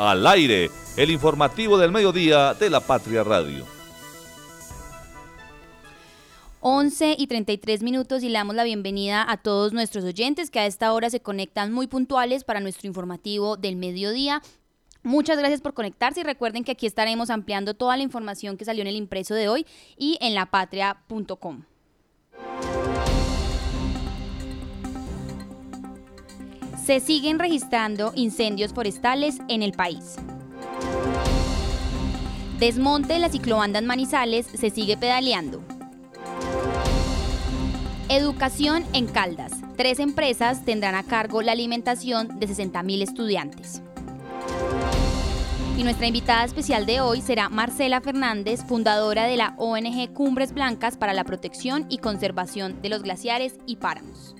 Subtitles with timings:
[0.00, 3.66] al aire, el informativo del mediodía de la Patria Radio.
[6.60, 10.66] 11 y 33 minutos y le damos la bienvenida a todos nuestros oyentes que a
[10.66, 14.42] esta hora se conectan muy puntuales para nuestro informativo del mediodía.
[15.02, 18.82] Muchas gracias por conectarse y recuerden que aquí estaremos ampliando toda la información que salió
[18.82, 21.64] en el impreso de hoy y en lapatria.com.
[26.84, 30.16] Se siguen registrando incendios forestales en el país.
[32.58, 35.62] Desmonte de la ciclobanda en Manizales se sigue pedaleando.
[38.08, 39.52] Educación en Caldas.
[39.76, 43.82] Tres empresas tendrán a cargo la alimentación de 60.000 estudiantes.
[45.78, 50.96] Y nuestra invitada especial de hoy será Marcela Fernández, fundadora de la ONG Cumbres Blancas
[50.98, 54.34] para la protección y conservación de los glaciares y páramos.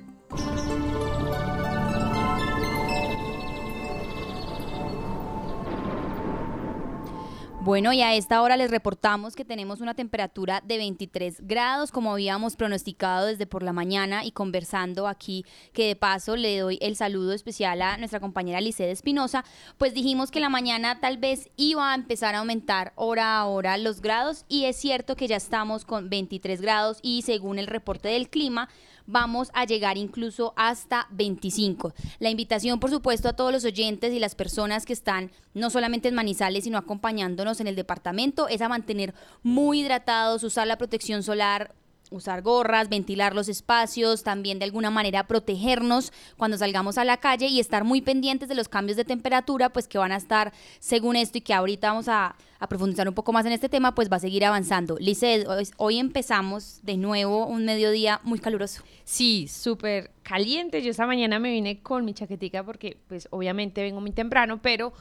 [7.63, 12.13] Bueno, y a esta hora les reportamos que tenemos una temperatura de 23 grados, como
[12.13, 16.97] habíamos pronosticado desde por la mañana y conversando aquí, que de paso le doy el
[16.97, 19.45] saludo especial a nuestra compañera Licede Espinosa,
[19.77, 23.77] pues dijimos que la mañana tal vez iba a empezar a aumentar hora a hora
[23.77, 28.09] los grados y es cierto que ya estamos con 23 grados y según el reporte
[28.09, 28.71] del clima,
[29.07, 31.93] vamos a llegar incluso hasta 25.
[32.19, 36.09] La invitación, por supuesto, a todos los oyentes y las personas que están no solamente
[36.09, 41.23] en Manizales, sino acompañándonos en el departamento, es a mantener muy hidratados, usar la protección
[41.23, 41.75] solar
[42.11, 47.47] usar gorras, ventilar los espacios, también de alguna manera protegernos cuando salgamos a la calle
[47.47, 51.17] y estar muy pendientes de los cambios de temperatura, pues que van a estar según
[51.17, 52.35] esto y que ahorita vamos a,
[52.69, 54.99] profundizar un poco más en este tema, pues va a seguir avanzando.
[54.99, 55.47] Lice,
[55.79, 58.83] hoy, empezamos de nuevo un mediodía muy caluroso.
[59.03, 60.83] Sí, súper caliente.
[60.83, 64.93] Yo esta mañana me vine con mi chaquetica porque pues obviamente vengo muy temprano, pero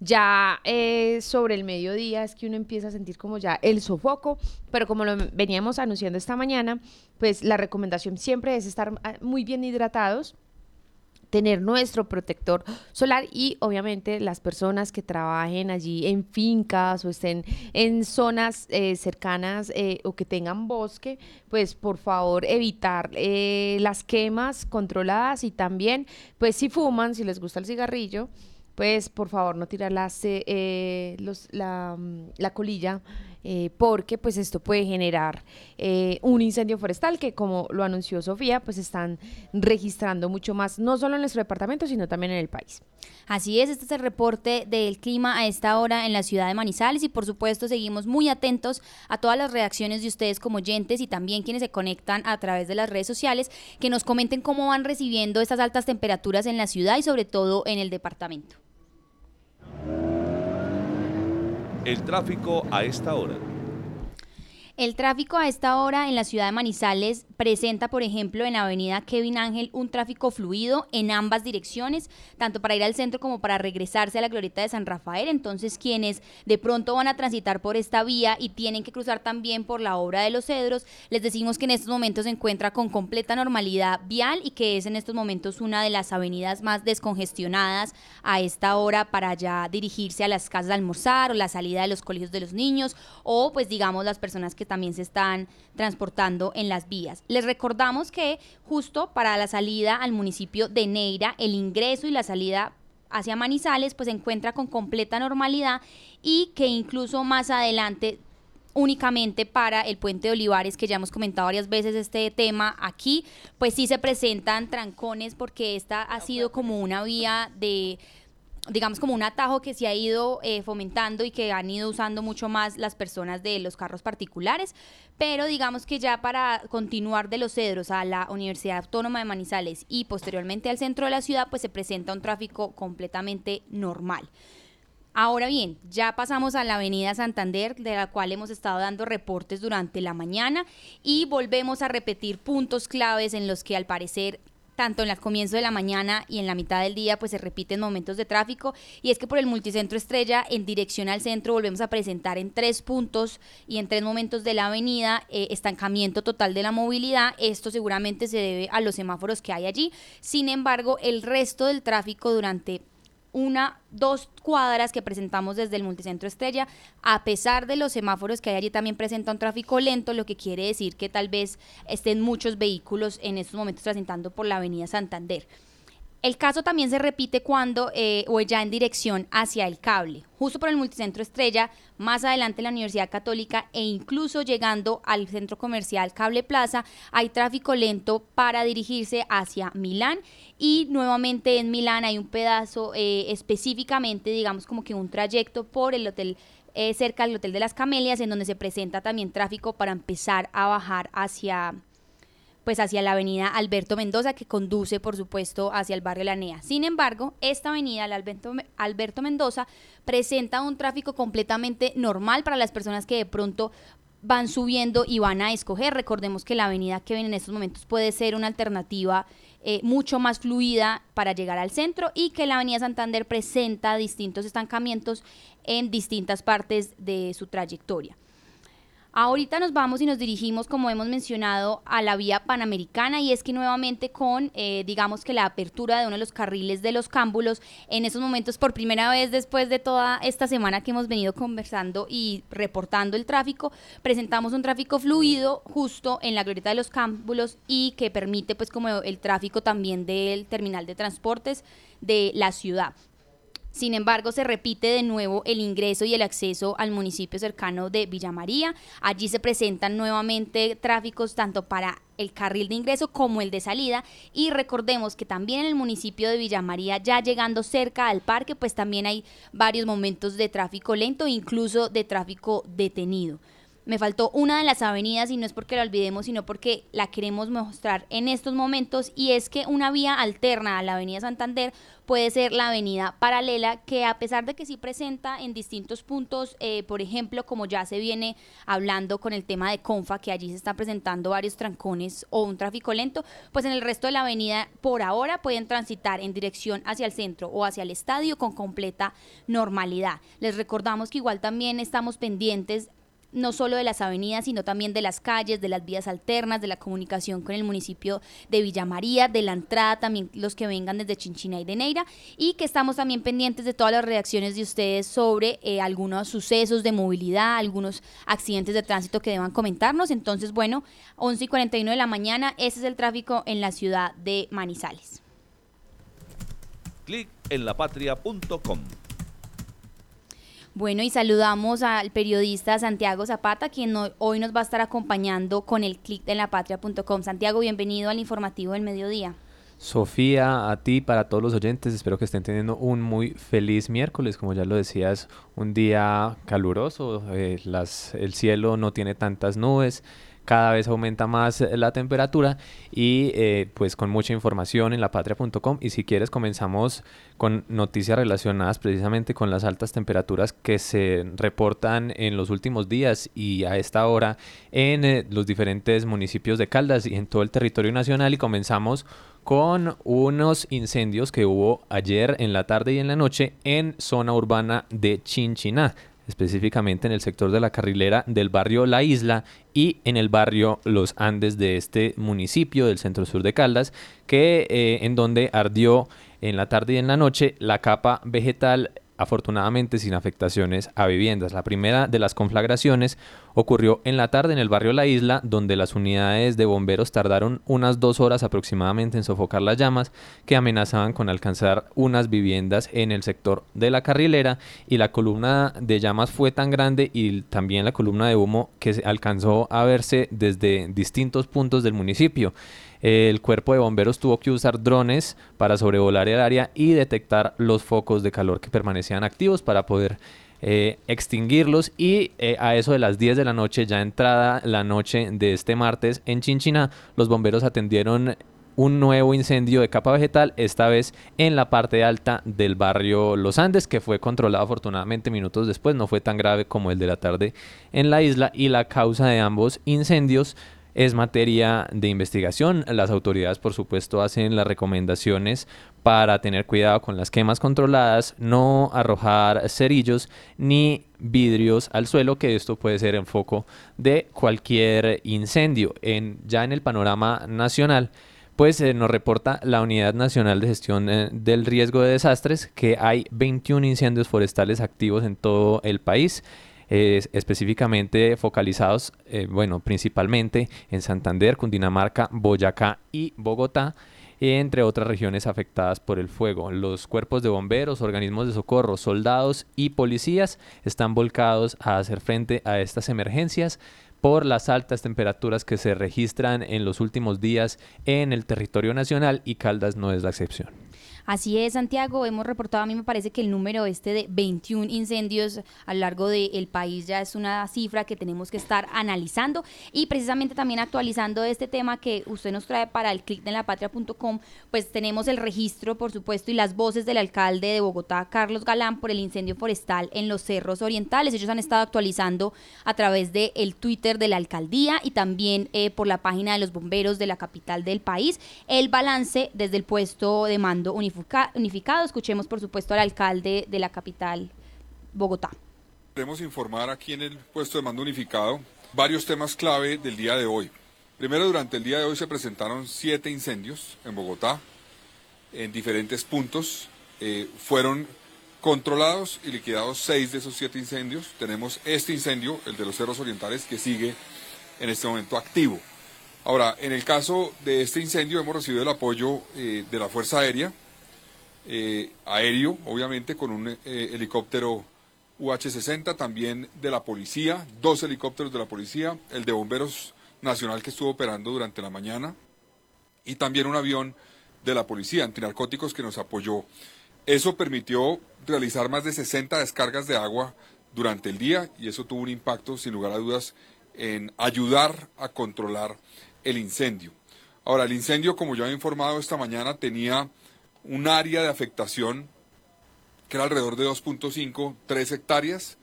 [0.00, 4.38] ya eh, sobre el mediodía es que uno empieza a sentir como ya el sofoco,
[4.70, 6.80] pero como lo veníamos anunciando esta mañana,
[7.18, 10.34] pues la recomendación siempre es estar ah, muy bien hidratados
[11.34, 12.62] tener nuestro protector
[12.92, 18.94] solar y obviamente las personas que trabajen allí en fincas o estén en zonas eh,
[18.94, 21.18] cercanas eh, o que tengan bosque,
[21.48, 26.06] pues por favor evitar las quemas controladas y también
[26.38, 28.28] pues si fuman, si les gusta el cigarrillo,
[28.74, 29.92] pues por favor no tirar
[30.46, 33.02] eh, los, la, mm, la, colilla
[33.44, 35.44] eh, porque pues esto puede generar
[35.78, 39.18] eh, un incendio forestal que como lo anunció Sofía pues están
[39.52, 42.82] registrando mucho más no solo en nuestro departamento sino también en el país.
[43.26, 46.54] Así es, este es el reporte del clima a esta hora en la ciudad de
[46.54, 51.00] Manizales y por supuesto seguimos muy atentos a todas las reacciones de ustedes como oyentes
[51.00, 54.68] y también quienes se conectan a través de las redes sociales que nos comenten cómo
[54.68, 58.56] van recibiendo estas altas temperaturas en la ciudad y sobre todo en el departamento.
[61.84, 63.53] El tráfico a esta hora.
[64.76, 69.02] El tráfico a esta hora en la ciudad de Manizales presenta, por ejemplo, en Avenida
[69.02, 73.56] Kevin Ángel un tráfico fluido en ambas direcciones, tanto para ir al centro como para
[73.56, 75.28] regresarse a la glorieta de San Rafael.
[75.28, 79.62] Entonces, quienes de pronto van a transitar por esta vía y tienen que cruzar también
[79.62, 82.88] por la obra de los cedros, les decimos que en estos momentos se encuentra con
[82.88, 87.94] completa normalidad vial y que es en estos momentos una de las avenidas más descongestionadas
[88.24, 91.88] a esta hora para ya dirigirse a las casas de almorzar o la salida de
[91.88, 96.52] los colegios de los niños o pues digamos las personas que también se están transportando
[96.54, 97.22] en las vías.
[97.28, 98.38] Les recordamos que
[98.68, 102.72] justo para la salida al municipio de Neira, el ingreso y la salida
[103.10, 105.80] hacia Manizales pues se encuentra con completa normalidad
[106.22, 108.18] y que incluso más adelante
[108.74, 113.24] únicamente para el puente de Olivares, que ya hemos comentado varias veces este tema aquí,
[113.56, 117.98] pues sí se presentan trancones porque esta ha sido como una vía de
[118.70, 122.22] digamos como un atajo que se ha ido eh, fomentando y que han ido usando
[122.22, 124.74] mucho más las personas de los carros particulares,
[125.18, 129.84] pero digamos que ya para continuar de los cedros a la Universidad Autónoma de Manizales
[129.88, 134.30] y posteriormente al centro de la ciudad, pues se presenta un tráfico completamente normal.
[135.16, 139.60] Ahora bien, ya pasamos a la Avenida Santander, de la cual hemos estado dando reportes
[139.60, 140.66] durante la mañana
[141.04, 144.40] y volvemos a repetir puntos claves en los que al parecer
[144.74, 147.38] tanto en el comienzo de la mañana y en la mitad del día, pues se
[147.38, 148.74] repiten momentos de tráfico.
[149.02, 152.50] Y es que por el multicentro Estrella, en dirección al centro, volvemos a presentar en
[152.50, 157.34] tres puntos y en tres momentos de la avenida eh, estancamiento total de la movilidad.
[157.38, 159.92] Esto seguramente se debe a los semáforos que hay allí.
[160.20, 162.82] Sin embargo, el resto del tráfico durante
[163.34, 166.66] una, dos cuadras que presentamos desde el multicentro Estrella,
[167.02, 170.36] a pesar de los semáforos que hay allí también presenta un tráfico lento, lo que
[170.36, 171.58] quiere decir que tal vez
[171.88, 175.46] estén muchos vehículos en estos momentos transitando por la avenida Santander.
[176.24, 180.58] El caso también se repite cuando eh, o ya en dirección hacia el cable, justo
[180.58, 186.14] por el multicentro Estrella, más adelante la Universidad Católica e incluso llegando al centro comercial
[186.14, 190.20] Cable Plaza, hay tráfico lento para dirigirse hacia Milán
[190.56, 195.94] y nuevamente en Milán hay un pedazo eh, específicamente, digamos como que un trayecto por
[195.94, 196.38] el hotel
[196.72, 200.48] eh, cerca del Hotel de las Camelias, en donde se presenta también tráfico para empezar
[200.54, 201.74] a bajar hacia
[202.64, 206.62] pues hacia la avenida Alberto Mendoza, que conduce, por supuesto, hacia el barrio Lanea.
[206.62, 209.68] Sin embargo, esta avenida, la Alberto, Alberto Mendoza,
[210.04, 213.70] presenta un tráfico completamente normal para las personas que de pronto
[214.22, 215.92] van subiendo y van a escoger.
[215.92, 219.26] Recordemos que la avenida que viene en estos momentos puede ser una alternativa
[219.62, 224.46] eh, mucho más fluida para llegar al centro y que la avenida Santander presenta distintos
[224.46, 225.22] estancamientos
[225.62, 228.16] en distintas partes de su trayectoria.
[229.16, 233.44] Ahorita nos vamos y nos dirigimos, como hemos mencionado, a la vía panamericana y es
[233.44, 237.08] que nuevamente con, eh, digamos que la apertura de uno de los carriles de los
[237.08, 241.32] cámbulos, en esos momentos por primera vez después de toda esta semana que hemos venido
[241.32, 243.70] conversando y reportando el tráfico,
[244.02, 248.68] presentamos un tráfico fluido justo en la glorieta de los cámbulos y que permite pues
[248.68, 251.62] como el tráfico también del terminal de transportes
[252.00, 252.94] de la ciudad.
[253.74, 258.06] Sin embargo, se repite de nuevo el ingreso y el acceso al municipio cercano de
[258.06, 258.72] Villa María.
[259.00, 264.04] Allí se presentan nuevamente tráficos tanto para el carril de ingreso como el de salida
[264.32, 268.54] y recordemos que también en el municipio de Villa María ya llegando cerca al parque
[268.54, 273.40] pues también hay varios momentos de tráfico lento incluso de tráfico detenido.
[273.86, 277.08] Me faltó una de las avenidas y no es porque la olvidemos, sino porque la
[277.08, 281.74] queremos mostrar en estos momentos y es que una vía alterna a la avenida Santander
[282.06, 286.56] puede ser la avenida paralela que a pesar de que sí presenta en distintos puntos,
[286.60, 290.48] eh, por ejemplo, como ya se viene hablando con el tema de Confa, que allí
[290.48, 294.22] se están presentando varios trancones o un tráfico lento, pues en el resto de la
[294.22, 298.52] avenida por ahora pueden transitar en dirección hacia el centro o hacia el estadio con
[298.52, 299.12] completa
[299.46, 300.22] normalidad.
[300.40, 302.88] Les recordamos que igual también estamos pendientes
[303.34, 306.68] no solo de las avenidas, sino también de las calles, de las vías alternas, de
[306.68, 310.98] la comunicación con el municipio de Villa María, de la entrada también los que vengan
[310.98, 314.62] desde Chinchina y de Neira, y que estamos también pendientes de todas las reacciones de
[314.62, 320.10] ustedes sobre eh, algunos sucesos de movilidad, algunos accidentes de tránsito que deban comentarnos.
[320.10, 320.84] Entonces, bueno,
[321.16, 325.22] 11 y 41 de la mañana, ese es el tráfico en la ciudad de Manizales.
[327.04, 327.28] Clic
[330.74, 335.84] bueno, y saludamos al periodista Santiago Zapata, quien hoy nos va a estar acompañando con
[335.84, 337.22] el clic en lapatria.com.
[337.22, 339.34] Santiago, bienvenido al informativo del mediodía.
[339.78, 344.36] Sofía, a ti, para todos los oyentes, espero que estén teniendo un muy feliz miércoles.
[344.36, 350.02] Como ya lo decías, un día caluroso, eh, las, el cielo no tiene tantas nubes
[350.44, 352.58] cada vez aumenta más eh, la temperatura
[352.90, 357.04] y eh, pues con mucha información en lapatria.com y si quieres comenzamos
[357.36, 363.30] con noticias relacionadas precisamente con las altas temperaturas que se reportan en los últimos días
[363.34, 364.36] y a esta hora
[364.70, 368.34] en eh, los diferentes municipios de Caldas y en todo el territorio nacional.
[368.34, 369.06] Y comenzamos
[369.42, 374.32] con unos incendios que hubo ayer en la tarde y en la noche en zona
[374.32, 375.94] urbana de Chinchiná
[376.28, 380.80] específicamente en el sector de la carrilera del barrio La Isla y en el barrio
[380.84, 383.92] Los Andes de este municipio del centro sur de Caldas,
[384.26, 386.08] que eh, en donde ardió
[386.40, 391.52] en la tarde y en la noche la capa vegetal afortunadamente sin afectaciones a viviendas.
[391.52, 393.18] La primera de las conflagraciones
[393.54, 397.62] ocurrió en la tarde en el barrio La Isla, donde las unidades de bomberos tardaron
[397.66, 400.12] unas dos horas aproximadamente en sofocar las llamas
[400.44, 405.72] que amenazaban con alcanzar unas viviendas en el sector de la carrilera y la columna
[405.80, 410.28] de llamas fue tan grande y también la columna de humo que alcanzó a verse
[410.30, 412.52] desde distintos puntos del municipio.
[413.04, 417.82] El cuerpo de bomberos tuvo que usar drones para sobrevolar el área y detectar los
[417.82, 420.16] focos de calor que permanecían activos para poder
[420.62, 421.92] eh, extinguirlos.
[421.98, 425.52] Y eh, a eso de las 10 de la noche, ya entrada la noche de
[425.52, 428.38] este martes en Chinchina, los bomberos atendieron
[428.74, 433.58] un nuevo incendio de capa vegetal, esta vez en la parte alta del barrio Los
[433.58, 437.16] Andes, que fue controlado afortunadamente minutos después, no fue tan grave como el de la
[437.16, 437.52] tarde
[437.92, 440.56] en la isla y la causa de ambos incendios
[440.94, 442.84] es materia de investigación.
[442.88, 445.68] Las autoridades, por supuesto, hacen las recomendaciones
[446.02, 452.54] para tener cuidado con las quemas controladas, no arrojar cerillos ni vidrios al suelo, que
[452.54, 455.94] esto puede ser en foco de cualquier incendio.
[456.02, 458.10] En, ya en el panorama nacional,
[458.56, 462.96] pues eh, nos reporta la Unidad Nacional de Gestión eh, del Riesgo de Desastres que
[463.00, 466.44] hay 21 incendios forestales activos en todo el país
[466.88, 473.94] específicamente focalizados, eh, bueno, principalmente en Santander, Cundinamarca, Boyacá y Bogotá.
[474.40, 476.70] entre otras regiones afectadas por el fuego.
[476.70, 482.60] Los cuerpos de bomberos, organismos de socorro, soldados y policías están volcados a hacer frente
[482.64, 483.78] a estas emergencias
[484.20, 489.40] por las altas temperaturas que se registran en los últimos días en el territorio nacional
[489.44, 490.83] y Caldas no es la excepción.
[491.26, 494.90] Así es, Santiago, hemos reportado, a mí me parece que el número este de 21
[494.90, 499.64] incendios a lo largo del país ya es una cifra que tenemos que estar analizando
[499.90, 503.62] y precisamente también actualizando este tema que usted nos trae para el clic de la
[503.62, 504.40] patria.com,
[504.70, 509.00] pues tenemos el registro, por supuesto, y las voces del alcalde de Bogotá, Carlos Galán,
[509.00, 511.32] por el incendio forestal en los cerros orientales.
[511.32, 512.52] Ellos han estado actualizando
[512.84, 516.58] a través del el Twitter de la alcaldía y también eh, por la página de
[516.58, 521.13] los bomberos de la capital del país el balance desde el puesto de mando unificado
[521.54, 522.04] unificado.
[522.04, 524.50] Escuchemos, por supuesto, al alcalde de la capital,
[525.12, 525.50] Bogotá.
[526.14, 528.60] Queremos informar aquí en el puesto de mando unificado
[528.92, 530.70] varios temas clave del día de hoy.
[531.18, 534.60] Primero, durante el día de hoy se presentaron siete incendios en Bogotá,
[535.52, 536.88] en diferentes puntos.
[537.20, 538.06] Eh, fueron
[538.60, 541.32] controlados y liquidados seis de esos siete incendios.
[541.38, 544.14] Tenemos este incendio, el de los cerros orientales, que sigue
[544.80, 545.78] en este momento activo.
[546.44, 550.40] Ahora, en el caso de este incendio hemos recibido el apoyo eh, de la Fuerza
[550.40, 550.72] Aérea,
[551.66, 554.84] eh, aéreo, obviamente, con un eh, helicóptero
[555.38, 560.90] UH-60, también de la policía, dos helicópteros de la policía, el de Bomberos Nacional que
[560.90, 562.34] estuvo operando durante la mañana
[563.24, 564.14] y también un avión
[564.64, 566.64] de la policía antinarcóticos que nos apoyó.
[567.26, 570.54] Eso permitió realizar más de 60 descargas de agua
[570.94, 573.54] durante el día y eso tuvo un impacto, sin lugar a dudas,
[573.94, 575.96] en ayudar a controlar
[576.44, 577.12] el incendio.
[577.64, 580.28] Ahora, el incendio, como ya he informado esta mañana, tenía
[580.84, 582.28] un área de afectación
[583.28, 585.78] que era alrededor de 2.5, 3 hectáreas.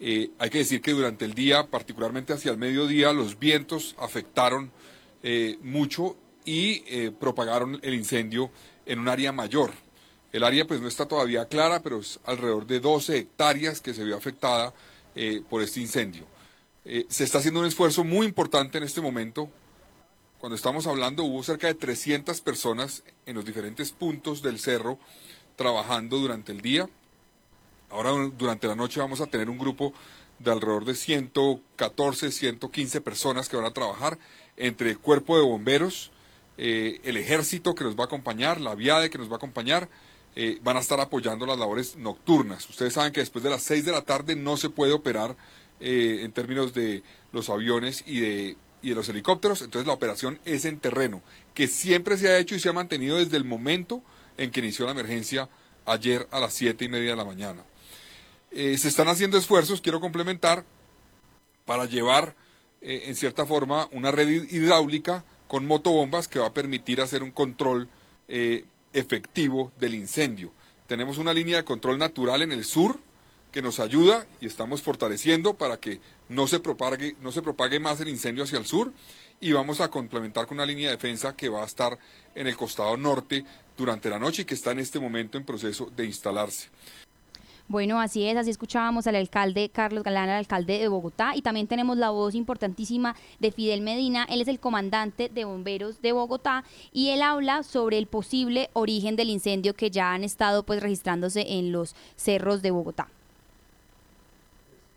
[0.00, 4.70] Eh, hay que decir que durante el día, particularmente hacia el mediodía, los vientos afectaron
[5.22, 8.50] eh, mucho y eh, propagaron el incendio
[8.86, 9.72] en un área mayor.
[10.32, 14.04] El área pues no está todavía clara, pero es alrededor de 12 hectáreas que se
[14.04, 14.74] vio afectada
[15.48, 16.26] por este incendio.
[16.82, 19.48] se está haciendo un esfuerzo muy importante en este momento
[20.38, 24.98] cuando estamos hablando, hubo cerca de 300 personas en los diferentes puntos del cerro
[25.56, 26.88] trabajando durante el día.
[27.90, 29.94] Ahora durante la noche vamos a tener un grupo
[30.38, 34.18] de alrededor de 114, 115 personas que van a trabajar
[34.56, 36.10] entre el cuerpo de bomberos,
[36.58, 39.88] eh, el ejército que nos va a acompañar, la viade que nos va a acompañar,
[40.36, 42.68] eh, van a estar apoyando las labores nocturnas.
[42.68, 45.36] Ustedes saben que después de las 6 de la tarde no se puede operar
[45.80, 50.38] eh, en términos de los aviones y de y de los helicópteros, entonces la operación
[50.44, 51.22] es en terreno,
[51.54, 54.02] que siempre se ha hecho y se ha mantenido desde el momento
[54.36, 55.48] en que inició la emergencia
[55.86, 57.64] ayer a las siete y media de la mañana.
[58.50, 60.64] Eh, se están haciendo esfuerzos, quiero complementar,
[61.64, 62.36] para llevar
[62.82, 67.30] eh, en cierta forma una red hidráulica con motobombas que va a permitir hacer un
[67.30, 67.88] control
[68.28, 70.52] eh, efectivo del incendio.
[70.86, 73.00] Tenemos una línea de control natural en el sur,
[73.54, 78.00] que nos ayuda y estamos fortaleciendo para que no se propague, no se propague más
[78.00, 78.92] el incendio hacia el sur
[79.40, 81.96] y vamos a complementar con una línea de defensa que va a estar
[82.34, 83.44] en el costado norte
[83.76, 86.68] durante la noche y que está en este momento en proceso de instalarse.
[87.68, 91.68] Bueno, así es, así escuchábamos al alcalde Carlos Galán, al alcalde de Bogotá, y también
[91.68, 96.64] tenemos la voz importantísima de Fidel Medina, él es el comandante de bomberos de Bogotá,
[96.92, 101.52] y él habla sobre el posible origen del incendio que ya han estado pues registrándose
[101.56, 103.08] en los cerros de Bogotá.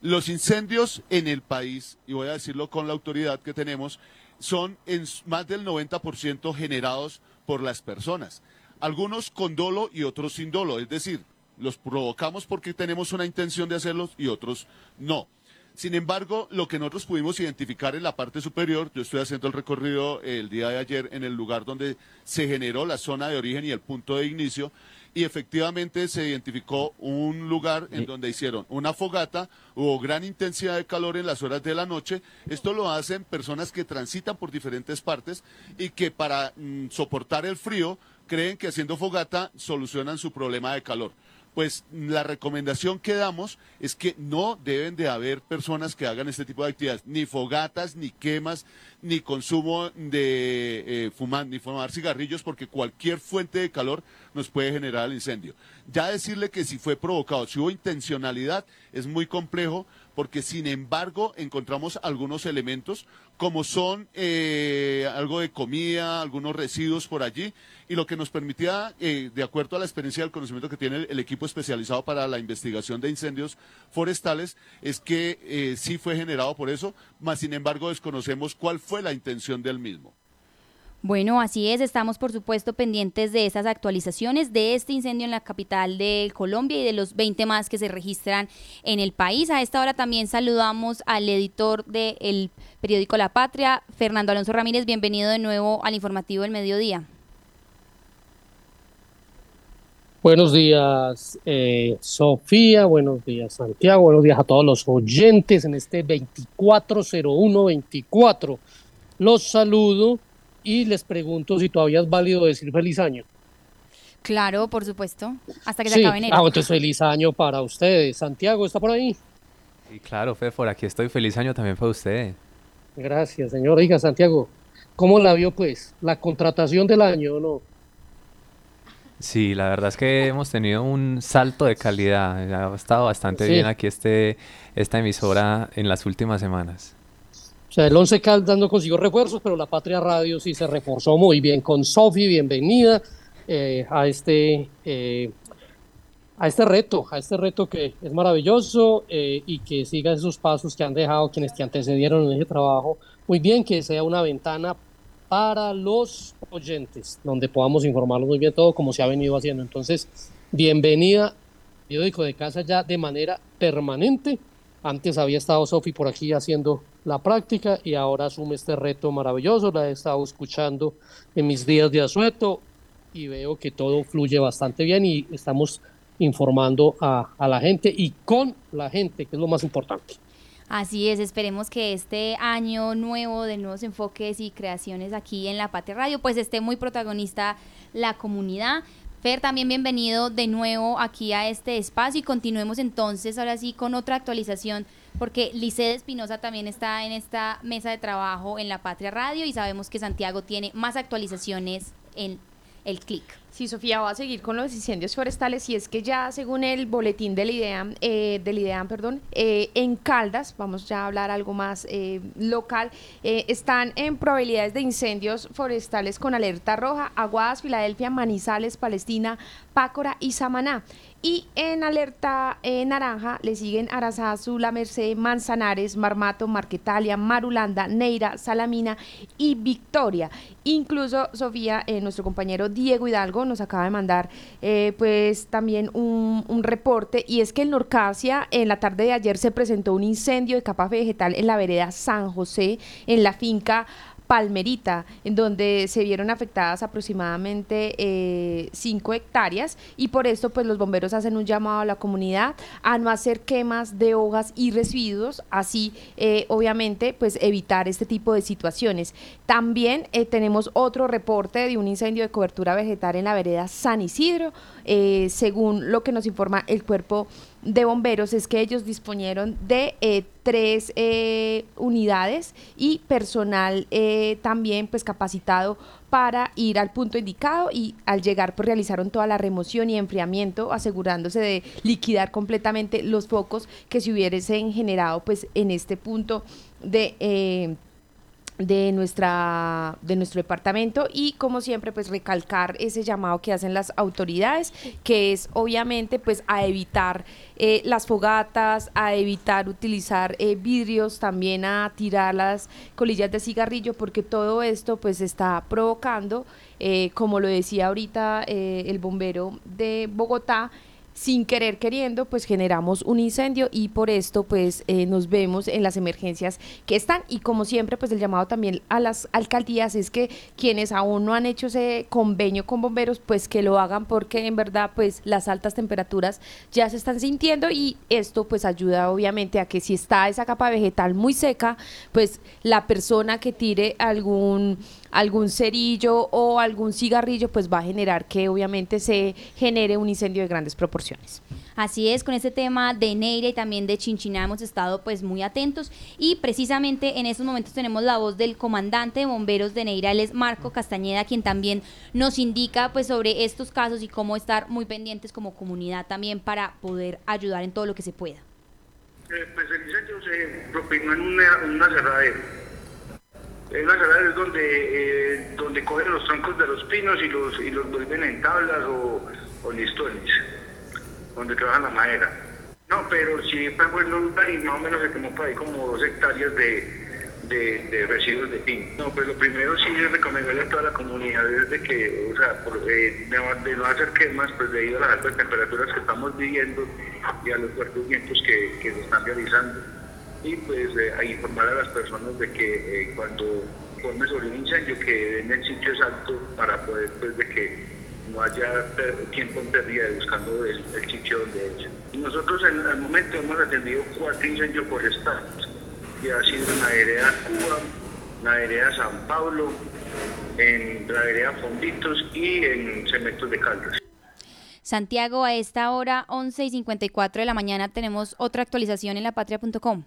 [0.01, 3.99] Los incendios en el país, y voy a decirlo con la autoridad que tenemos,
[4.39, 8.43] son en más del 90% generados por las personas.
[8.79, 11.21] Algunos con dolo y otros sin dolo, es decir,
[11.57, 14.67] los provocamos porque tenemos una intención de hacerlos y otros
[14.99, 15.27] no.
[15.73, 19.53] Sin embargo, lo que nosotros pudimos identificar en la parte superior, yo estoy haciendo el
[19.53, 23.63] recorrido el día de ayer en el lugar donde se generó la zona de origen
[23.63, 24.71] y el punto de inicio,
[25.13, 30.85] y efectivamente se identificó un lugar en donde hicieron una fogata, hubo gran intensidad de
[30.85, 32.21] calor en las horas de la noche.
[32.49, 35.43] Esto lo hacen personas que transitan por diferentes partes
[35.77, 37.97] y que para mm, soportar el frío
[38.27, 41.11] creen que haciendo fogata solucionan su problema de calor
[41.57, 46.45] pues la recomendación que damos es que no deben de haber personas que hagan este
[46.45, 48.67] tipo de actividades, ni fogatas, ni quemas,
[49.01, 54.03] ni consumo de eh, fumar, ni fumar cigarrillos, porque cualquier fuente de calor
[54.35, 55.55] nos puede generar el incendio.
[55.91, 59.87] Ya decirle que si fue provocado, si hubo intencionalidad, es muy complejo,
[60.17, 63.05] porque sin embargo encontramos algunos elementos
[63.37, 67.53] como son eh, algo de comida, algunos residuos por allí,
[67.87, 70.75] y lo que nos permitía, eh, de acuerdo a la experiencia y al conocimiento que
[70.75, 73.59] tiene el, equipo especializado para la investigación de incendios
[73.91, 79.03] forestales, es que eh, sí fue generado por eso, mas sin embargo desconocemos cuál fue
[79.03, 80.15] la intención del mismo.
[81.03, 85.41] Bueno, así es, estamos por supuesto pendientes de esas actualizaciones de este incendio en la
[85.41, 88.49] capital de Colombia y de los 20 más que se registran
[88.83, 89.51] en el país.
[89.51, 92.49] A esta hora también saludamos al editor del
[92.81, 94.87] periódico La Patria, Fernando Alonso Ramírez.
[94.87, 97.03] Bienvenido de nuevo al informativo del mediodía.
[100.23, 102.85] Buenos días, eh, Sofía.
[102.85, 104.01] Buenos días, Santiago.
[104.01, 108.57] Buenos días a todos los oyentes en este 240124.
[109.19, 110.17] Los saludo
[110.67, 113.23] y les pregunto si todavía es válido decir feliz año.
[114.21, 115.33] Claro, por supuesto,
[115.63, 116.35] hasta que se acabe enero.
[116.35, 118.17] Ah, entonces feliz año para ustedes.
[118.17, 119.15] Santiago, ¿está por ahí?
[119.89, 121.07] Sí, claro, Fefor, aquí estoy.
[121.07, 122.33] Feliz año también para usted.
[122.97, 123.77] Gracias, señor.
[123.77, 124.49] Oiga, Santiago,
[124.97, 125.95] ¿cómo la vio, pues?
[126.01, 127.61] ¿La contratación del año o no?
[129.21, 132.71] Sí, la verdad es que hemos tenido un salto de calidad.
[132.73, 134.35] Ha estado bastante bien aquí este,
[134.75, 136.96] esta emisora en las últimas semanas.
[137.69, 141.17] O sea, el Once Caldas no consiguió refuerzos, pero la Patria Radio sí se reforzó
[141.17, 141.59] muy bien.
[141.59, 143.01] Con Sofi, bienvenida
[143.45, 145.31] eh, a, este, eh,
[146.37, 150.77] a este reto, a este reto que es maravilloso eh, y que siga esos pasos
[150.77, 152.97] que han dejado quienes te antecedieron en ese trabajo.
[153.27, 154.73] Muy bien, que sea una ventana
[155.27, 159.61] para los oyentes, donde podamos informarlos muy bien todo como se ha venido haciendo.
[159.61, 160.07] Entonces,
[160.53, 161.35] bienvenida,
[161.89, 164.39] periódico de casa ya de manera permanente.
[164.83, 169.71] Antes había estado Sofi por aquí haciendo la práctica y ahora asume este reto maravilloso.
[169.71, 170.93] La he estado escuchando
[171.35, 172.59] en mis días de asueto
[173.13, 175.81] y veo que todo fluye bastante bien y estamos
[176.19, 180.15] informando a, a la gente y con la gente, que es lo más importante.
[180.67, 185.71] Así es, esperemos que este año nuevo de nuevos enfoques y creaciones aquí en La
[185.71, 187.55] Patria Radio, pues esté muy protagonista
[187.93, 188.83] la comunidad.
[189.21, 193.95] Fer, también bienvenido de nuevo aquí a este espacio y continuemos entonces ahora sí con
[193.95, 194.85] otra actualización
[195.17, 199.53] porque Licede Espinosa también está en esta mesa de trabajo en La Patria Radio y
[199.53, 202.39] sabemos que Santiago tiene más actualizaciones en
[202.85, 203.23] el clic.
[203.57, 206.85] Sí, Sofía, va a seguir con los incendios forestales y es que ya según el
[206.85, 208.39] boletín del IDEAM, eh,
[208.87, 212.91] perdón, eh, en Caldas, vamos ya a hablar algo más eh, local,
[213.23, 219.39] eh, están en probabilidades de incendios forestales con alerta roja, Aguadas, Filadelfia, Manizales, Palestina,
[219.73, 220.83] Pácora y Samaná.
[221.23, 228.97] Y en alerta naranja le siguen Arazazu, La Merced, Manzanares, Marmato, Marquetalia, Marulanda, Neira, Salamina
[229.35, 230.29] y Victoria.
[230.67, 234.27] Incluso Sofía, eh, nuestro compañero Diego Hidalgo nos acaba de mandar
[234.61, 239.13] eh, pues también un, un reporte y es que en Norcasia en la tarde de
[239.13, 243.31] ayer se presentó un incendio de capa vegetal en la vereda San José, en la
[243.31, 243.87] finca
[244.27, 250.77] Palmerita, en donde se vieron afectadas aproximadamente eh, 5 hectáreas y por esto pues los
[250.77, 255.41] bomberos hacen un llamado a la comunidad a no hacer quemas de hojas y residuos,
[255.49, 259.15] así eh, obviamente pues evitar este tipo de situaciones.
[259.45, 264.01] También eh, tenemos otro reporte de un incendio de cobertura vegetal en la vereda San
[264.01, 264.53] Isidro,
[264.85, 267.27] eh, según lo que nos informa el cuerpo
[267.61, 274.87] de bomberos es que ellos disponieron de eh, tres eh, unidades y personal eh, también
[274.87, 275.77] pues capacitado
[276.09, 280.71] para ir al punto indicado y al llegar pues realizaron toda la remoción y enfriamiento
[280.71, 286.43] asegurándose de liquidar completamente los focos que se hubiesen generado pues en este punto
[286.81, 287.77] de
[288.57, 293.93] de nuestra de nuestro departamento y como siempre pues recalcar ese llamado que hacen las
[293.95, 297.23] autoridades que es obviamente pues a evitar
[297.57, 303.93] eh, las fogatas a evitar utilizar eh, vidrios también a tirar las colillas de cigarrillo
[303.93, 306.45] porque todo esto pues está provocando
[306.79, 310.71] eh, como lo decía ahorita el bombero de Bogotá
[311.17, 315.81] sin querer queriendo, pues generamos un incendio y por esto pues eh, nos vemos en
[315.81, 320.11] las emergencias que están y como siempre pues el llamado también a las alcaldías es
[320.11, 324.45] que quienes aún no han hecho ese convenio con bomberos pues que lo hagan porque
[324.45, 326.39] en verdad pues las altas temperaturas
[326.71, 330.69] ya se están sintiendo y esto pues ayuda obviamente a que si está esa capa
[330.69, 331.77] vegetal muy seca
[332.11, 334.77] pues la persona que tire algún
[335.11, 340.43] algún cerillo o algún cigarrillo, pues va a generar que obviamente se genere un incendio
[340.43, 341.06] de grandes proporciones.
[341.75, 345.43] Así es, con este tema de Neira y también de Chinchiná hemos estado pues muy
[345.43, 350.11] atentos y precisamente en estos momentos tenemos la voz del comandante de bomberos de Neira,
[350.11, 354.69] él es Marco Castañeda, quien también nos indica pues sobre estos casos y cómo estar
[354.69, 358.37] muy pendientes como comunidad también para poder ayudar en todo lo que se pueda.
[359.29, 361.43] Eh, pues el incendio se propinó en una,
[362.23, 362.67] en.
[363.69, 367.59] En una cerradera es donde, eh, donde cogen los troncos de los pinos y los,
[367.59, 369.21] y los vuelven en tablas o,
[369.63, 370.31] o listones,
[371.37, 372.31] donde trabajan la madera.
[372.89, 375.87] No, pero sí fue bueno lugar y más o menos se quemó por ahí como
[375.87, 377.07] dos hectáreas de,
[377.43, 378.85] de, residuos de pino.
[378.97, 382.37] No, pues lo primero sí es recomendarle a toda la comunidad es de que, o
[382.37, 386.87] sea, eh, de, no hacer quemas, pues debido a las altas temperaturas que estamos viviendo
[387.45, 389.79] y a los fuertes vientos que, que se están realizando.
[390.43, 393.65] Y pues eh, a informar a las personas de que eh, cuando
[394.01, 397.96] forme sobre un incendio que den el sitio exacto para poder pues de que
[398.31, 398.85] no haya
[399.31, 402.17] tiempo en pérdida buscando el, sitio donde es.
[402.17, 405.41] Nosotros en el momento hemos atendido cuatro incendios por estado
[406.21, 407.79] que ha sido en la vereda Cuba,
[408.39, 409.71] en la vereda San Pablo,
[410.57, 413.99] en la vereda Fonditos y en Cementos de Caldas.
[414.81, 420.05] Santiago, a esta hora, 11 y 54 de la mañana, tenemos otra actualización en lapatria.com.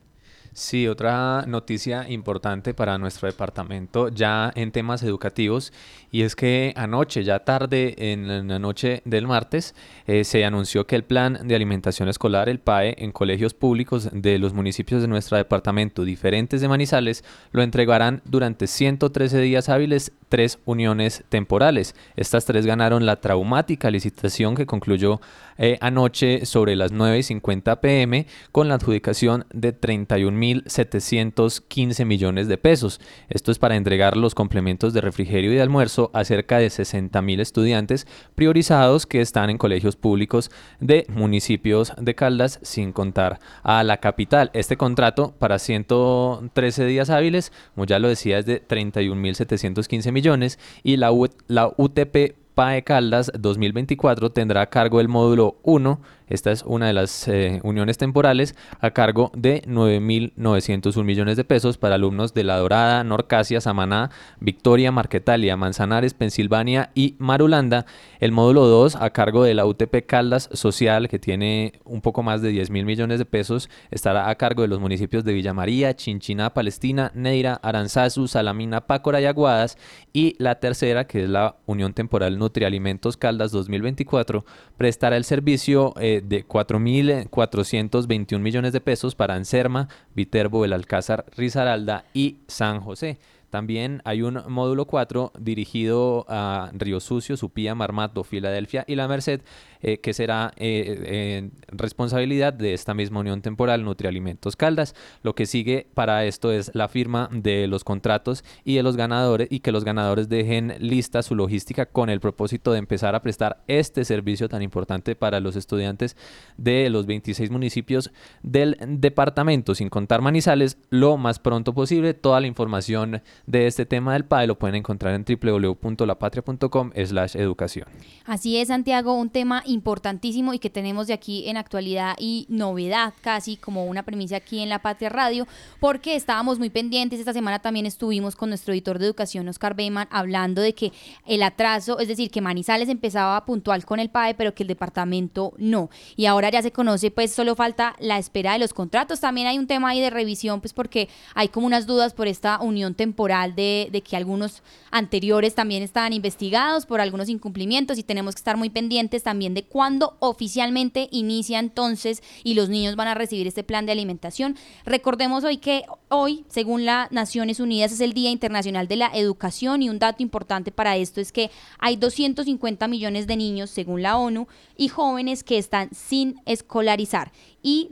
[0.52, 5.72] Sí, otra noticia importante para nuestro departamento ya en temas educativos
[6.10, 9.74] y es que anoche, ya tarde en la noche del martes,
[10.06, 14.38] eh, se anunció que el plan de alimentación escolar, el PAE, en colegios públicos de
[14.38, 20.58] los municipios de nuestro departamento diferentes de Manizales, lo entregarán durante 113 días hábiles tres
[20.64, 21.94] uniones temporales.
[22.16, 25.20] Estas tres ganaron la traumática licitación que concluyó
[25.58, 33.02] eh, anoche sobre las 9.50 pm con la adjudicación de 31.715 millones de pesos.
[33.28, 37.40] Esto es para entregar los complementos de refrigerio y de almuerzo a cerca de 60.000
[37.40, 43.98] estudiantes priorizados que están en colegios públicos de municipios de Caldas sin contar a la
[43.98, 44.50] capital.
[44.54, 50.96] Este contrato para 113 días hábiles, como ya lo decía, es de 31.715 millones y
[50.96, 51.10] la,
[51.48, 56.92] la UTP PAE Caldas 2024 tendrá a cargo el módulo 1 esta es una de
[56.92, 62.56] las eh, uniones temporales a cargo de 9.901 millones de pesos para alumnos de La
[62.56, 67.84] Dorada, Norcasia, Samaná, Victoria, Marquetalia, Manzanares, Pensilvania y Marulanda.
[68.20, 72.42] El módulo 2 a cargo de la UTP Caldas Social, que tiene un poco más
[72.42, 75.96] de 10 mil millones de pesos, estará a cargo de los municipios de Villa María,
[75.96, 79.78] Chinchiná, Palestina, Neira, Aranzazu, Salamina, Pácora y Aguadas.
[80.12, 84.44] Y la tercera, que es la Unión Temporal Nutrialimentos Caldas 2024,
[84.76, 92.04] prestará el servicio eh, de 4.421 millones de pesos para Anserma, Viterbo, El Alcázar, Risaralda
[92.14, 93.18] y San José.
[93.50, 99.40] También hay un módulo 4 dirigido a Río Sucio, Supía, Marmato, Filadelfia y La Merced,
[99.82, 104.94] eh, que será eh, responsabilidad de esta misma unión temporal Nutrialimentos Caldas.
[105.22, 109.48] Lo que sigue para esto es la firma de los contratos y de los ganadores
[109.50, 113.62] y que los ganadores dejen lista su logística con el propósito de empezar a prestar
[113.66, 116.16] este servicio tan importante para los estudiantes
[116.56, 118.10] de los 26 municipios
[118.42, 122.14] del departamento, sin contar Manizales, lo más pronto posible.
[122.14, 127.86] Toda la información de este tema del PAE lo pueden encontrar en www.lapatria.com slash educación.
[128.24, 133.14] Así es, Santiago, un tema importantísimo y que tenemos de aquí en actualidad y novedad
[133.20, 135.46] casi como una premisa aquí en La Patria Radio,
[135.80, 140.08] porque estábamos muy pendientes, esta semana también estuvimos con nuestro editor de educación, Oscar Beyman,
[140.10, 140.92] hablando de que
[141.26, 145.54] el atraso, es decir, que Manizales empezaba puntual con el PAE, pero que el departamento
[145.58, 145.90] no.
[146.16, 149.20] Y ahora ya se conoce, pues solo falta la espera de los contratos.
[149.20, 152.60] También hay un tema ahí de revisión, pues porque hay como unas dudas por esta
[152.60, 158.40] unión temporal de, que algunos anteriores también estaban investigados por algunos incumplimientos y tenemos que
[158.40, 163.46] estar muy pendientes también de cuándo oficialmente inicia entonces y los niños van a recibir
[163.46, 164.56] este plan de alimentación.
[164.84, 169.82] Recordemos hoy que hoy, según las Naciones Unidas, es el Día Internacional de la Educación
[169.82, 174.16] y un dato importante para esto es que hay 250 millones de niños, según la
[174.16, 177.90] ONU, y jóvenes que están sin escolarizar y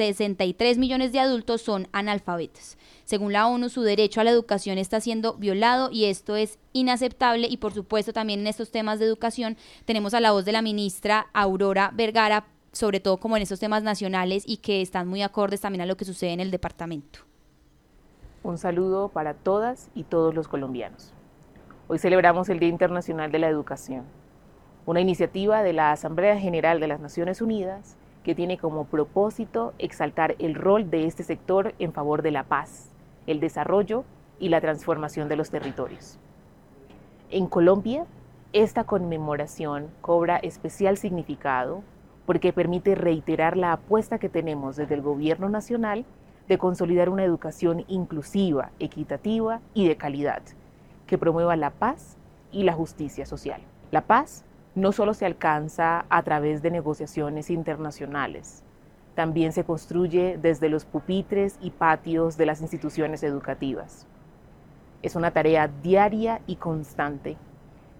[0.00, 2.78] 763 millones de adultos son analfabetos.
[3.04, 7.48] Según la ONU, su derecho a la educación está siendo violado y esto es inaceptable
[7.50, 10.62] y por supuesto también en estos temas de educación tenemos a la voz de la
[10.62, 15.60] ministra Aurora Vergara, sobre todo como en estos temas nacionales y que están muy acordes
[15.60, 17.18] también a lo que sucede en el departamento.
[18.42, 21.12] Un saludo para todas y todos los colombianos.
[21.88, 24.04] Hoy celebramos el Día Internacional de la Educación,
[24.86, 30.36] una iniciativa de la Asamblea General de las Naciones Unidas que tiene como propósito exaltar
[30.38, 32.90] el rol de este sector en favor de la paz,
[33.26, 34.04] el desarrollo
[34.38, 36.18] y la transformación de los territorios.
[37.30, 38.06] En Colombia,
[38.52, 41.82] esta conmemoración cobra especial significado
[42.26, 46.04] porque permite reiterar la apuesta que tenemos desde el Gobierno Nacional
[46.48, 50.42] de consolidar una educación inclusiva, equitativa y de calidad,
[51.06, 52.16] que promueva la paz
[52.50, 53.60] y la justicia social.
[53.92, 58.62] La paz no solo se alcanza a través de negociaciones internacionales,
[59.14, 64.06] también se construye desde los pupitres y patios de las instituciones educativas.
[65.02, 67.36] Es una tarea diaria y constante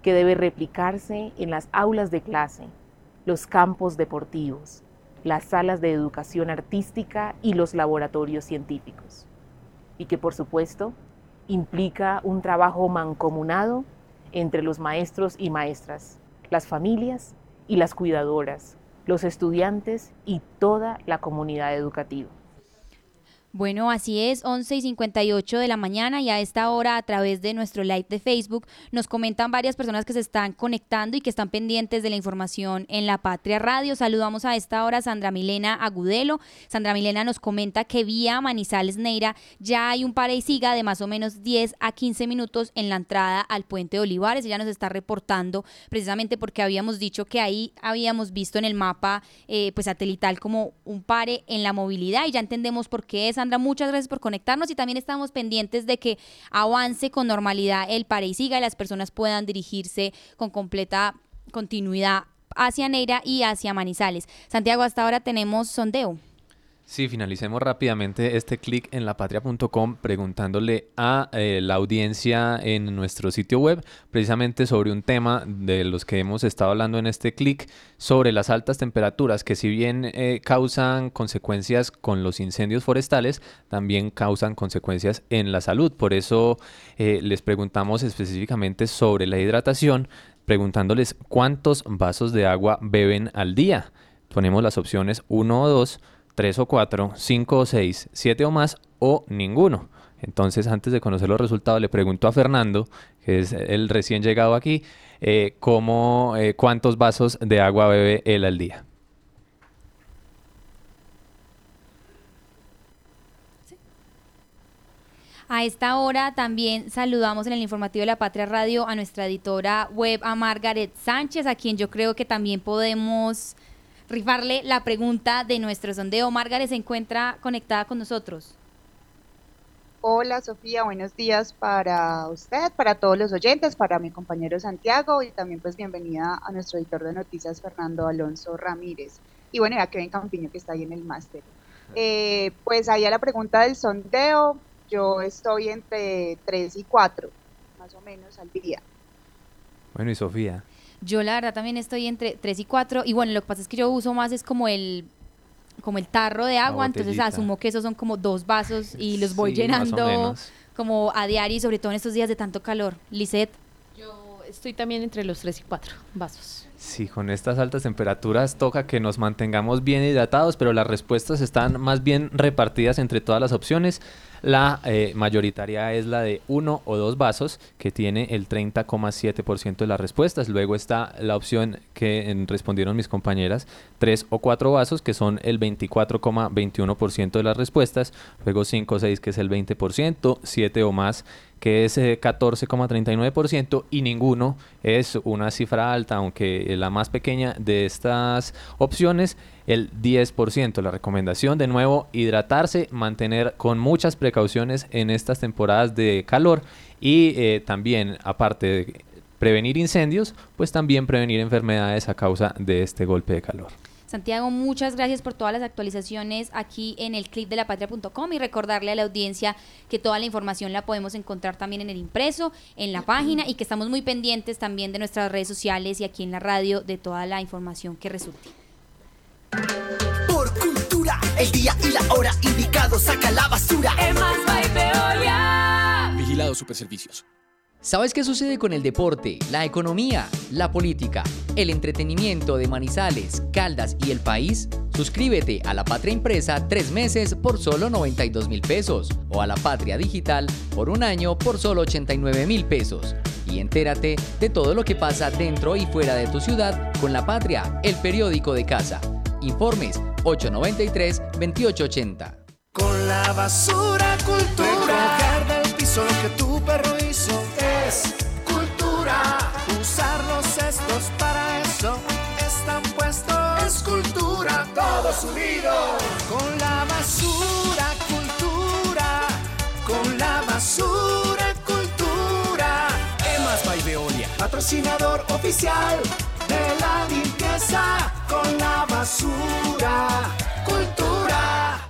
[0.02, 2.64] que debe replicarse en las aulas de clase,
[3.26, 4.82] los campos deportivos,
[5.24, 9.26] las salas de educación artística y los laboratorios científicos.
[9.98, 10.94] y que por supuesto
[11.46, 13.84] implica un trabajo mancomunado
[14.32, 16.19] entre los maestros y maestras,
[16.50, 17.36] las familias
[17.68, 22.28] y las cuidadoras, los estudiantes y toda la comunidad educativa.
[23.52, 27.42] Bueno, así es, 11 y 58 de la mañana y a esta hora a través
[27.42, 31.30] de nuestro live de Facebook nos comentan varias personas que se están conectando y que
[31.30, 33.96] están pendientes de la información en La Patria Radio.
[33.96, 36.38] Saludamos a esta hora a Sandra Milena Agudelo.
[36.68, 40.84] Sandra Milena nos comenta que vía Manizales Neira ya hay un pare y siga de
[40.84, 44.44] más o menos 10 a 15 minutos en la entrada al puente de Olivares.
[44.44, 49.24] Ella nos está reportando precisamente porque habíamos dicho que ahí habíamos visto en el mapa
[49.48, 53.39] eh, pues satelital como un pare en la movilidad y ya entendemos por qué es
[53.40, 56.18] Sandra, muchas gracias por conectarnos y también estamos pendientes de que
[56.50, 61.14] avance con normalidad el pare y siga y las personas puedan dirigirse con completa
[61.50, 62.24] continuidad
[62.54, 64.28] hacia Neira y hacia Manizales.
[64.48, 66.18] Santiago, hasta ahora tenemos sondeo.
[66.90, 73.60] Sí, finalicemos rápidamente este clic en lapatria.com preguntándole a eh, la audiencia en nuestro sitio
[73.60, 78.32] web precisamente sobre un tema de los que hemos estado hablando en este clic sobre
[78.32, 84.56] las altas temperaturas que si bien eh, causan consecuencias con los incendios forestales, también causan
[84.56, 85.92] consecuencias en la salud.
[85.92, 86.58] Por eso
[86.98, 90.08] eh, les preguntamos específicamente sobre la hidratación,
[90.44, 93.92] preguntándoles cuántos vasos de agua beben al día.
[94.34, 96.00] Ponemos las opciones 1 o 2
[96.40, 99.90] tres o cuatro, cinco o seis, siete o más o ninguno.
[100.22, 102.88] Entonces, antes de conocer los resultados, le pregunto a Fernando,
[103.22, 104.82] que es el recién llegado aquí,
[105.20, 108.86] eh, cómo, eh, cuántos vasos de agua bebe él al día.
[115.46, 119.90] A esta hora también saludamos en el informativo de la Patria Radio a nuestra editora
[119.92, 123.56] web, a Margaret Sánchez, a quien yo creo que también podemos
[124.10, 126.30] rifarle la pregunta de nuestro sondeo.
[126.30, 128.56] Margaret se encuentra conectada con nosotros.
[130.02, 135.30] Hola Sofía, buenos días para usted, para todos los oyentes, para mi compañero Santiago y
[135.30, 139.20] también pues bienvenida a nuestro editor de noticias Fernando Alonso Ramírez.
[139.52, 141.42] Y bueno, ya Kevin Campiño que está ahí en el máster.
[141.94, 144.56] Eh, pues ahí a la pregunta del sondeo,
[144.88, 147.28] yo estoy entre 3 y 4,
[147.78, 148.80] más o menos al día.
[149.94, 150.64] Bueno, y Sofía.
[151.02, 153.68] Yo la verdad también estoy entre 3 y 4 y bueno, lo que pasa es
[153.68, 155.04] que yo uso más es como el
[155.80, 159.34] como el tarro de agua, entonces asumo que esos son como dos vasos y los
[159.34, 160.34] voy llenando
[160.76, 162.94] como a diario y sobre todo en estos días de tanto calor.
[163.10, 163.50] Lisette.
[163.98, 166.66] Yo estoy también entre los 3 y 4 vasos.
[166.78, 171.78] Sí, con estas altas temperaturas toca que nos mantengamos bien hidratados, pero las respuestas están
[171.78, 174.00] más bien repartidas entre todas las opciones.
[174.42, 179.86] La eh, mayoritaria es la de uno o dos vasos, que tiene el 30,7% de
[179.86, 180.48] las respuestas.
[180.48, 183.66] Luego está la opción que respondieron mis compañeras,
[183.98, 188.12] tres o cuatro vasos, que son el 24,21% de las respuestas.
[188.44, 191.24] Luego cinco o seis, que es el 20%, siete o más,
[191.60, 197.86] que es 14,39% eh, y ninguno es una cifra alta, aunque la más pequeña de
[197.86, 200.82] estas opciones, el 10%.
[200.82, 206.62] La recomendación de nuevo, hidratarse, mantener con muchas precauciones en estas temporadas de calor
[207.00, 209.04] y eh, también, aparte de
[209.38, 213.68] prevenir incendios, pues también prevenir enfermedades a causa de este golpe de calor.
[214.10, 218.40] Santiago, muchas gracias por todas las actualizaciones aquí en el clip de la patria.com y
[218.40, 219.54] recordarle a la audiencia
[219.88, 223.54] que toda la información la podemos encontrar también en el impreso, en la página y
[223.54, 226.98] que estamos muy pendientes también de nuestras redes sociales y aquí en la radio de
[226.98, 228.48] toda la información que resulte.
[230.26, 233.94] Por cultura, el día y la hora indicado saca la basura.
[236.16, 237.24] Vigilado Superservicios.
[237.80, 241.22] ¿Sabes qué sucede con el deporte, la economía, la política,
[241.62, 244.68] el entretenimiento de Manizales, Caldas y el país?
[244.94, 249.56] Suscríbete a La Patria Impresa tres meses por solo 92 mil pesos o a La
[249.56, 253.14] Patria Digital por un año por solo 89 mil pesos.
[253.46, 257.26] Y entérate de todo lo que pasa dentro y fuera de tu ciudad con La
[257.26, 259.00] Patria, el periódico de casa.
[259.42, 262.36] Informes 893-2880.
[262.72, 265.18] Con la basura cultura,
[265.48, 267.42] del piso que tu perro hizo
[267.84, 269.38] es cultura.
[269.80, 271.10] Usar los cestos
[272.70, 273.62] están puestos.
[273.64, 276.02] Es cultura, todos unidos.
[276.28, 279.26] Con la basura, cultura.
[279.86, 282.88] Con la basura, cultura.
[283.36, 285.98] Emas by Veolia, patrocinador oficial
[286.48, 288.12] de la limpieza.
[288.28, 290.08] Con la basura,
[290.64, 291.89] cultura.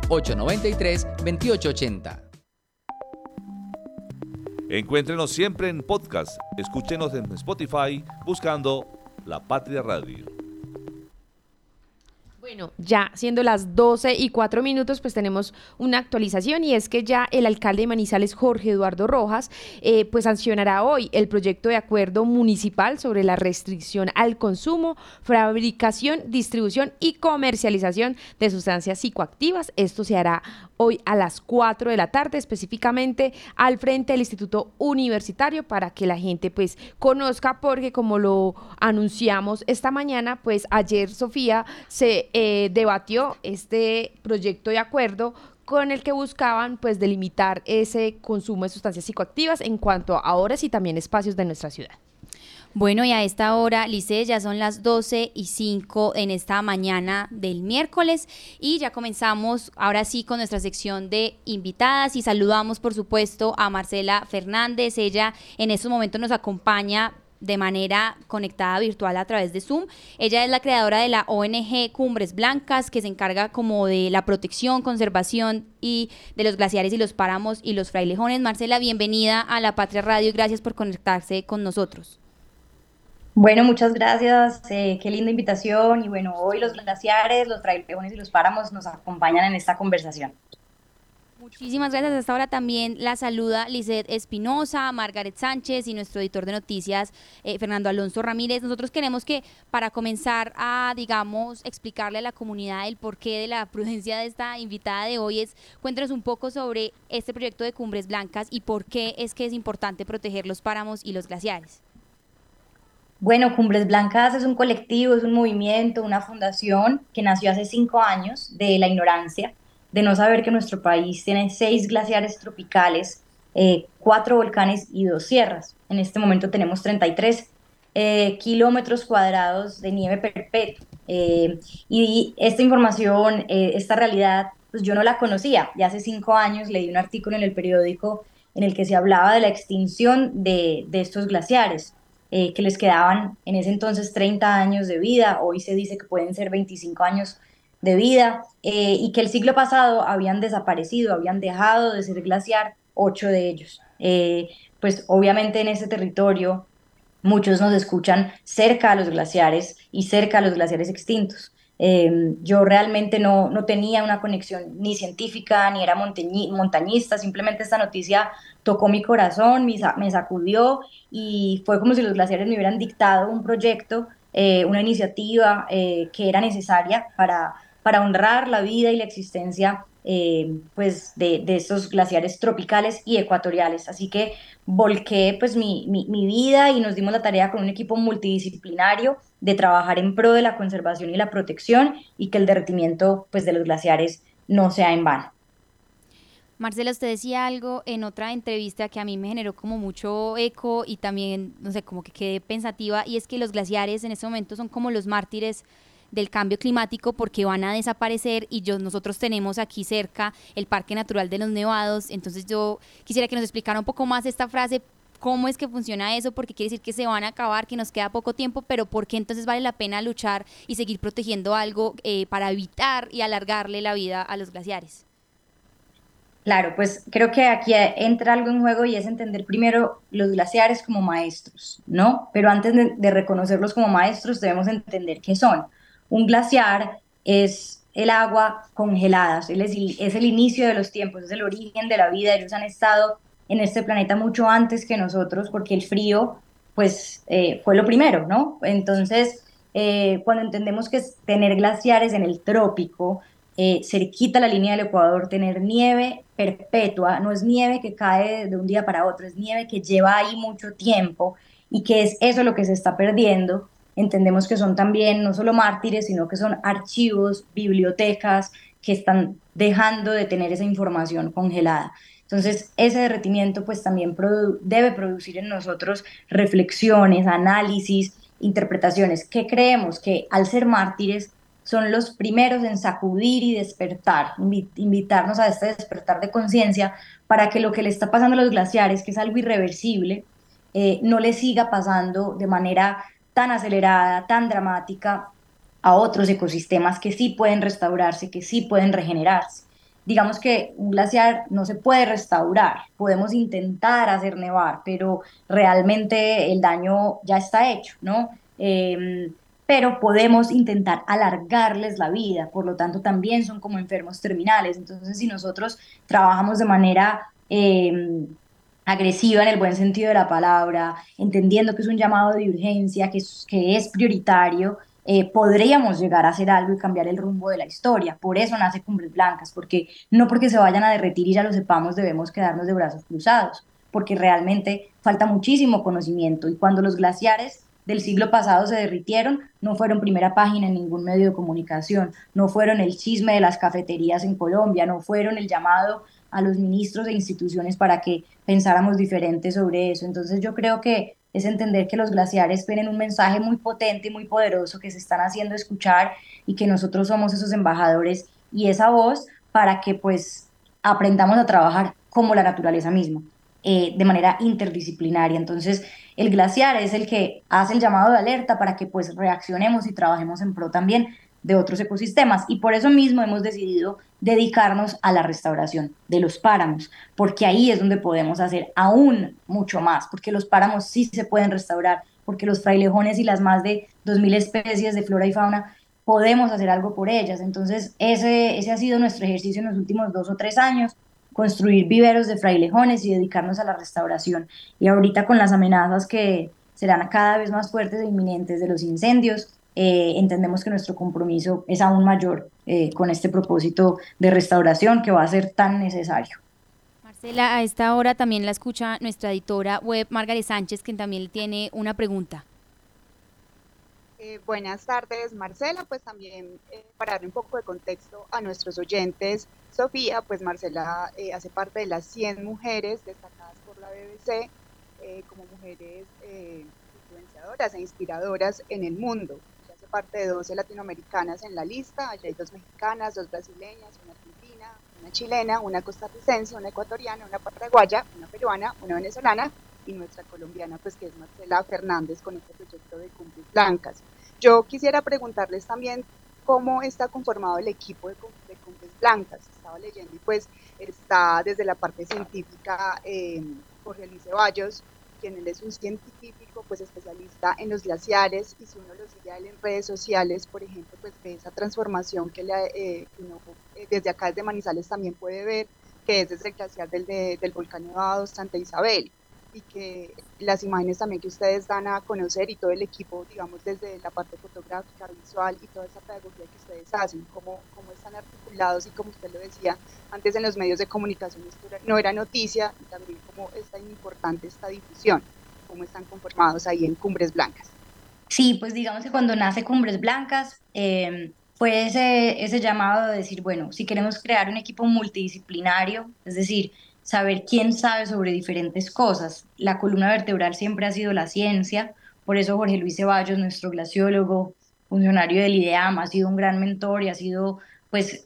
[0.11, 2.21] 893-2880.
[4.69, 6.37] Encuéntrenos siempre en podcast.
[6.57, 8.85] Escúchenos en Spotify buscando
[9.25, 10.30] La Patria Radio.
[12.61, 17.03] Bueno, ya siendo las 12 y 4 minutos, pues tenemos una actualización y es que
[17.03, 19.49] ya el alcalde de Manizales, Jorge Eduardo Rojas,
[19.81, 26.19] eh, pues sancionará hoy el proyecto de acuerdo municipal sobre la restricción al consumo, fabricación,
[26.27, 29.73] distribución y comercialización de sustancias psicoactivas.
[29.75, 30.43] Esto se hará
[30.77, 36.05] hoy a las 4 de la tarde, específicamente al frente del Instituto Universitario, para que
[36.05, 42.50] la gente pues conozca, porque como lo anunciamos esta mañana, pues ayer Sofía se eh,
[42.71, 45.33] debatió este proyecto de acuerdo
[45.65, 50.63] con el que buscaban pues delimitar ese consumo de sustancias psicoactivas en cuanto a horas
[50.63, 51.95] y también espacios de nuestra ciudad.
[52.73, 57.27] Bueno, y a esta hora, Lice, ya son las 12 y 5 en esta mañana
[57.29, 58.29] del miércoles
[58.61, 63.69] y ya comenzamos ahora sí con nuestra sección de invitadas y saludamos por supuesto a
[63.69, 64.97] Marcela Fernández.
[64.97, 69.87] Ella en estos momentos nos acompaña de manera conectada virtual a través de Zoom.
[70.17, 74.23] Ella es la creadora de la ONG Cumbres Blancas, que se encarga como de la
[74.23, 78.39] protección, conservación y de los glaciares y los páramos y los frailejones.
[78.39, 82.19] Marcela, bienvenida a La Patria Radio y gracias por conectarse con nosotros.
[83.33, 88.17] Bueno, muchas gracias, eh, qué linda invitación y bueno, hoy los glaciares, los frailejones y
[88.17, 90.33] los páramos nos acompañan en esta conversación.
[91.59, 92.13] Muchísimas gracias.
[92.13, 97.59] Hasta ahora también la saluda Lizeth Espinosa, Margaret Sánchez y nuestro editor de noticias, eh,
[97.59, 98.63] Fernando Alonso Ramírez.
[98.63, 103.65] Nosotros queremos que para comenzar a, digamos, explicarle a la comunidad el porqué de la
[103.71, 108.07] prudencia de esta invitada de hoy es, cuéntanos un poco sobre este proyecto de Cumbres
[108.07, 111.81] Blancas y por qué es que es importante proteger los páramos y los glaciares.
[113.19, 118.01] Bueno, Cumbres Blancas es un colectivo, es un movimiento, una fundación que nació hace cinco
[118.01, 119.53] años de la ignorancia,
[119.91, 123.23] de no saber que nuestro país tiene seis glaciares tropicales,
[123.55, 125.75] eh, cuatro volcanes y dos sierras.
[125.89, 127.49] En este momento tenemos 33
[127.93, 130.85] eh, kilómetros cuadrados de nieve perpetua.
[131.07, 135.71] Eh, y esta información, esta realidad, pues yo no la conocía.
[135.75, 138.23] Ya hace cinco años leí un artículo en el periódico
[138.55, 141.93] en el que se hablaba de la extinción de, de estos glaciares.
[142.33, 146.05] Eh, que les quedaban en ese entonces 30 años de vida, hoy se dice que
[146.05, 147.37] pueden ser 25 años
[147.81, 152.75] de vida, eh, y que el siglo pasado habían desaparecido, habían dejado de ser glaciar
[152.93, 153.81] ocho de ellos.
[153.99, 156.65] Eh, pues obviamente en ese territorio
[157.23, 161.53] muchos nos escuchan cerca a los glaciares y cerca a los glaciares extintos.
[161.79, 167.79] Em, yo realmente no, no, tenía una conexión ni científica, ni era montañista, simplemente esta
[167.79, 168.29] noticia
[168.61, 173.41] tocó mi corazón, me, sacudió y fue como si los glaciares me hubieran dictado un
[173.41, 179.85] proyecto, eh, una iniciativa que era necesaria para, para honrar la vida y la existencia
[180.03, 183.87] eh, pues de, de, estos glaciares tropicales y ecuatoriales.
[183.87, 184.33] Así que
[184.65, 189.17] volqué pues mi, mi, mi, vida y nos dimos la tarea con un equipo multidisciplinario
[189.41, 193.45] de trabajar en pro de la conservación y la protección y que el derretimiento pues,
[193.45, 195.31] de los glaciares no sea en vano.
[196.57, 200.83] Marcela, usted decía algo en otra entrevista que a mí me generó como mucho eco
[200.85, 204.27] y también, no sé, como que quedé pensativa, y es que los glaciares en este
[204.27, 205.63] momento son como los mártires
[206.11, 210.95] del cambio climático porque van a desaparecer y yo, nosotros tenemos aquí cerca el Parque
[210.95, 214.81] Natural de los Nevados, entonces yo quisiera que nos explicara un poco más esta frase,
[215.19, 217.91] cómo es que funciona eso, porque quiere decir que se van a acabar, que nos
[217.91, 221.95] queda poco tiempo, pero ¿por qué entonces vale la pena luchar y seguir protegiendo algo
[222.03, 225.05] eh, para evitar y alargarle la vida a los glaciares?
[226.43, 230.81] Claro, pues creo que aquí entra algo en juego y es entender primero los glaciares
[230.81, 232.29] como maestros, ¿no?
[232.33, 235.65] Pero antes de, reconocerlos como maestros debemos entender qué son.
[236.11, 241.89] Un glaciar es el agua congelada, es, el inicio de los tiempos, es el origen
[241.89, 243.17] de la vida, ellos han estado
[243.49, 246.35] en este planeta mucho antes que nosotros, porque el frío,
[246.75, 248.59] pues, eh, fue lo primero, ¿no?
[248.61, 249.43] Entonces,
[249.73, 253.21] eh, cuando entendemos que tener glaciares en el trópico
[253.57, 258.57] eh, cerquita la línea del Ecuador, tener nieve perpetua, no es nieve que cae de
[258.57, 261.35] un día para otro, es nieve que lleva ahí mucho tiempo
[261.69, 263.69] y que es eso lo que se está perdiendo.
[263.95, 270.11] Entendemos que son también no solo mártires, sino que son archivos, bibliotecas que están dejando
[270.11, 271.91] de tener esa información congelada.
[272.23, 274.15] Entonces, ese derretimiento pues también
[274.61, 279.27] debe producir en nosotros reflexiones, análisis, interpretaciones.
[279.27, 279.99] ¿Qué creemos?
[279.99, 281.31] Que al ser mártires
[281.63, 284.33] son los primeros en sacudir y despertar,
[284.75, 286.95] invitarnos a este despertar de conciencia
[287.27, 290.23] para que lo que le está pasando a los glaciares, que es algo irreversible,
[290.73, 295.29] eh, no le siga pasando de manera tan acelerada, tan dramática
[295.81, 299.63] a otros ecosistemas que sí pueden restaurarse, que sí pueden regenerarse
[300.05, 306.61] digamos que un glaciar no se puede restaurar, podemos intentar hacer nevar, pero realmente el
[306.61, 308.29] daño ya está hecho, ¿no?
[308.57, 309.33] Em,
[309.65, 314.77] pero podemos intentar alargarles la vida, por lo tanto también son como enfermos terminales.
[314.77, 315.77] Entonces, si nosotros
[316.07, 318.27] trabajamos de manera em,
[318.91, 323.09] agresiva en el buen sentido de la palabra, entendiendo que es un llamado de urgencia,
[323.09, 327.57] que que es prioritario, eh, podríamos llegar a hacer algo y cambiar el rumbo de
[327.57, 328.17] la historia.
[328.19, 331.51] Por eso nace Cumbres Blancas, porque no porque se vayan a derretir y ya lo
[331.51, 337.63] sepamos debemos quedarnos de brazos cruzados, porque realmente falta muchísimo conocimiento y cuando los glaciares
[337.85, 342.47] del siglo pasado se derritieron, no fueron primera página en ningún medio de comunicación, no
[342.47, 347.07] fueron el chisme de las cafeterías en Colombia, no fueron el llamado a los ministros
[347.07, 350.05] e instituciones para que pensáramos diferente sobre eso.
[350.05, 354.11] Entonces yo creo que es entender que los glaciares tienen un mensaje muy potente y
[354.11, 356.11] muy poderoso que se están haciendo escuchar
[356.45, 360.47] y que nosotros somos esos embajadores y esa voz para que pues
[360.83, 363.21] aprendamos a trabajar como la naturaleza misma,
[363.63, 365.37] eh, de manera interdisciplinaria.
[365.37, 365.83] Entonces,
[366.17, 369.93] el glaciar es el que hace el llamado de alerta para que pues reaccionemos y
[369.93, 372.45] trabajemos en pro también de otros ecosistemas.
[372.47, 377.71] Y por eso mismo hemos decidido dedicarnos a la restauración de los páramos, porque ahí
[377.71, 382.45] es donde podemos hacer aún mucho más, porque los páramos sí se pueden restaurar, porque
[382.45, 385.75] los frailejones y las más de 2.000 especies de flora y fauna
[386.05, 387.41] podemos hacer algo por ellas.
[387.41, 390.95] Entonces, ese, ese ha sido nuestro ejercicio en los últimos dos o tres años,
[391.33, 394.47] construir viveros de frailejones y dedicarnos a la restauración.
[394.79, 398.83] Y ahorita con las amenazas que serán cada vez más fuertes e inminentes de los
[398.83, 405.01] incendios, eh, entendemos que nuestro compromiso es aún mayor eh, con este propósito de restauración
[405.01, 406.39] que va a ser tan necesario.
[407.03, 411.69] Marcela, a esta hora también la escucha nuestra editora web Margaret Sánchez, quien también tiene
[411.71, 412.43] una pregunta.
[414.19, 415.85] Eh, buenas tardes, Marcela.
[415.85, 416.59] Pues también
[416.97, 421.85] para darle un poco de contexto a nuestros oyentes, Sofía, pues Marcela hace parte de
[421.85, 424.49] las 100 mujeres destacadas por la BBC
[425.27, 426.05] como mujeres
[427.07, 429.39] influenciadoras e inspiradoras en el mundo
[429.91, 432.09] parte de 12 latinoamericanas en la lista.
[432.09, 434.71] Allá hay dos mexicanas, dos brasileñas, una argentina,
[435.01, 439.51] una chilena, una costarricense, una ecuatoriana, una paraguaya, una peruana, una venezolana
[439.85, 444.01] y nuestra colombiana, pues que es Marcela Fernández con este proyecto de Cumbres Blancas.
[444.39, 446.05] Yo quisiera preguntarles también
[446.45, 449.41] cómo está conformado el equipo de, Cumbres Blancas.
[449.55, 450.47] Estaba leyendo y pues
[450.79, 453.41] está desde la parte científica eh,
[453.83, 454.83] Jorge Luis Ceballos,
[455.21, 459.31] quien él es un científico, pues especialista en los glaciares, y si uno lo sigue
[459.31, 463.07] en redes sociales, por ejemplo, pues ve esa transformación que, eh,
[463.75, 465.69] eh, desde acá desde Manizales también puede ver,
[466.05, 469.13] que es desde el glaciar del, del volcán Nevado Santa Isabel
[469.53, 473.63] y que las imágenes también que ustedes dan a conocer y todo el equipo, digamos,
[473.63, 478.15] desde la parte fotográfica, visual y toda esa pedagogía que ustedes hacen, cómo, cómo están
[478.15, 479.77] articulados y como usted lo decía,
[480.09, 481.43] antes en los medios de comunicación
[481.83, 485.23] no era noticia y también cómo es tan importante esta difusión,
[485.65, 487.75] cómo están conformados ahí en Cumbres Blancas.
[488.29, 493.41] Sí, pues digamos que cuando nace Cumbres Blancas, eh, fue ese, ese llamado de decir,
[493.41, 496.71] bueno, si queremos crear un equipo multidisciplinario, es decir,
[497.03, 499.45] saber quién sabe sobre diferentes cosas.
[499.57, 501.93] La columna vertebral siempre ha sido la ciencia,
[502.25, 504.53] por eso Jorge Luis Ceballos, nuestro glaciólogo,
[504.89, 508.25] funcionario del IDEAM, ha sido un gran mentor y ha sido, pues,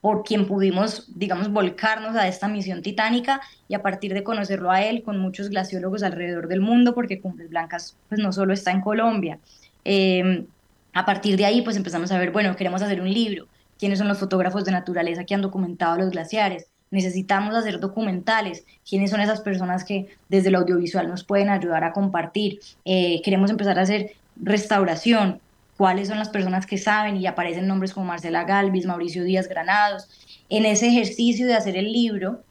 [0.00, 4.82] por quien pudimos, digamos, volcarnos a esta misión titánica y a partir de conocerlo a
[4.82, 8.80] él con muchos glaciólogos alrededor del mundo, porque Cumbres Blancas, pues, no solo está en
[8.80, 9.40] Colombia.
[9.84, 10.46] Eh,
[10.92, 13.48] a partir de ahí, pues, empezamos a ver, bueno, queremos hacer un libro,
[13.78, 19.10] quiénes son los fotógrafos de naturaleza que han documentado los glaciares, necesitamos hacer documentales, quiénes
[19.10, 23.78] son esas personas que desde el audiovisual nos pueden ayudar a compartir, eh, queremos empezar
[23.78, 25.40] a hacer restauración,
[25.78, 30.08] cuáles son las personas que saben y aparecen nombres como Marcela Galvis, Mauricio Díaz Granados.
[30.48, 32.42] En ese ejercicio de hacer el libro,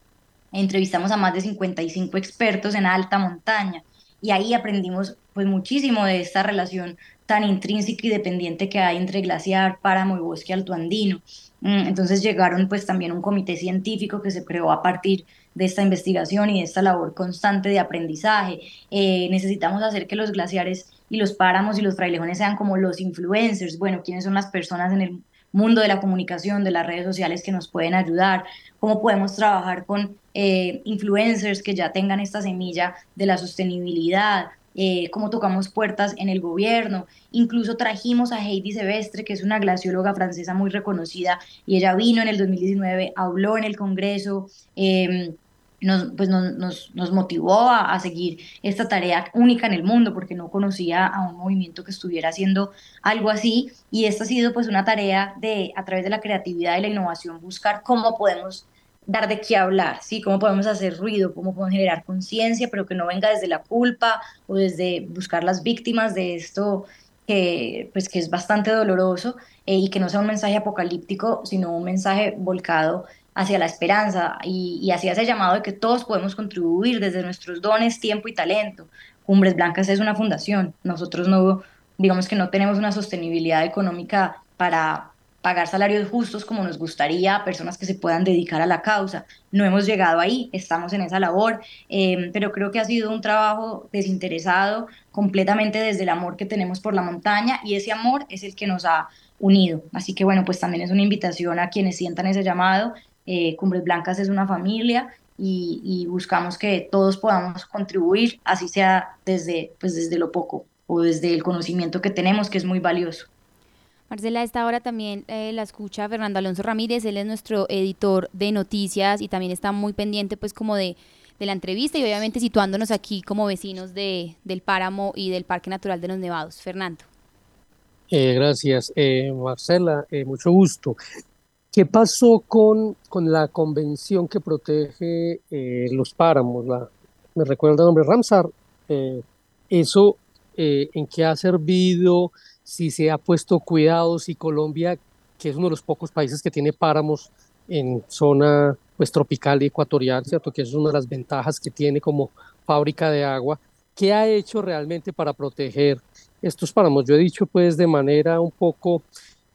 [0.54, 3.84] entrevistamos a más de 55 expertos en alta montaña.
[4.22, 6.98] Y ahí aprendimos pues muchísimo de esta relación
[7.28, 11.22] tan intrínseca y dependiente que hay entre glaciar, páramo y bosque altoandino.
[11.62, 15.82] Mm, entonces llegaron pues también un comité científico que se creó a partir de esta
[15.82, 18.62] investigación y de esta labor constante de aprendizaje.
[18.90, 23.00] Eh, necesitamos hacer que los glaciares y los páramos y los frailejones sean como los
[23.02, 25.20] influencers, bueno, quiénes son las personas en el
[25.52, 28.46] mundo de la comunicación, de las redes sociales que nos pueden ayudar,
[28.80, 34.48] cómo podemos trabajar con eh, influencers que ya tengan esta semilla de la sostenibilidad,
[34.80, 37.08] eh, cómo tocamos puertas en el gobierno.
[37.32, 42.22] Incluso trajimos a Heidi Sebestre, que es una glacióloga francesa muy reconocida, y ella vino
[42.22, 44.50] en el 2019, habló en el Congreso.
[44.76, 45.36] Em,
[45.80, 50.34] nos, pues nos, nos, motivó a, a, seguir esta tarea única en el mundo porque
[50.34, 52.72] no conocía a un movimiento que estuviera haciendo
[53.04, 56.80] algo así y esta ha sido pues una tarea de a través de la creatividad
[56.80, 58.66] y la innovación buscar cómo podemos
[59.08, 60.22] dar de qué hablar, ¿sí?
[60.22, 64.22] Cómo podemos hacer ruido, cómo podemos generar conciencia, pero que no venga desde la culpa
[64.48, 66.86] o desde buscar las víctimas de esto
[67.26, 71.76] que, pues, que es bastante doloroso eh, y que no sea un mensaje apocalíptico, sino
[71.76, 76.36] un mensaje volcado hacia la esperanza y, y hacia ese llamado de que todos podemos
[76.36, 78.88] contribuir desde nuestros dones, tiempo y talento.
[79.26, 81.62] Cumbres Blancas es una fundación, nosotros no,
[81.98, 85.12] digamos que no tenemos una sostenibilidad económica para
[85.48, 89.26] pagar salarios justos como nos gustaría a personas que se puedan dedicar a la causa.
[89.50, 93.22] No hemos llegado ahí, estamos en esa labor, eh, pero creo que ha sido un
[93.22, 98.44] trabajo desinteresado, completamente desde el amor que tenemos por la montaña y ese amor es
[98.44, 99.08] el que nos ha
[99.40, 99.84] unido.
[99.94, 102.94] Así que bueno, pues también es una invitación a quienes sientan ese llamado.
[103.26, 109.16] Eh, Cumbres Blancas es una familia y, y, buscamos que todos podamos contribuir, así sea
[109.26, 113.28] desde, pues desde lo poco o desde el conocimiento que tenemos, que es muy valioso.
[114.10, 118.30] Marcela, a esta hora también eh, la escucha Fernando Alonso Ramírez, él es nuestro editor
[118.32, 120.96] de noticias y también está muy pendiente pues como de,
[121.40, 125.70] de la entrevista y obviamente situándonos aquí como vecinos de, del páramo y del Parque
[125.70, 126.62] Natural de los Nevados.
[126.62, 127.04] Fernando.
[128.10, 130.96] Eh, gracias, eh, Marcela, mucho gusto.
[131.70, 135.42] ¿Qué pasó con, con la convención que protege
[135.92, 136.66] los páramos?
[136.66, 136.88] La,
[137.36, 138.48] me recuerda el nombre Ramsar.
[139.70, 140.18] ¿Eso
[140.56, 142.32] en qué ha servido?
[142.68, 145.00] Si se ha puesto cuidado, si Colombia,
[145.40, 147.32] que es uno de los pocos países que tiene páramos
[147.70, 150.52] en zona pues tropical y ecuatorial, ¿cierto?
[150.52, 152.30] Que es una de las ventajas que tiene como
[152.66, 153.58] fábrica de agua.
[153.96, 156.02] ¿Qué ha hecho realmente para proteger
[156.42, 157.06] estos páramos?
[157.06, 159.02] Yo he dicho pues de manera un poco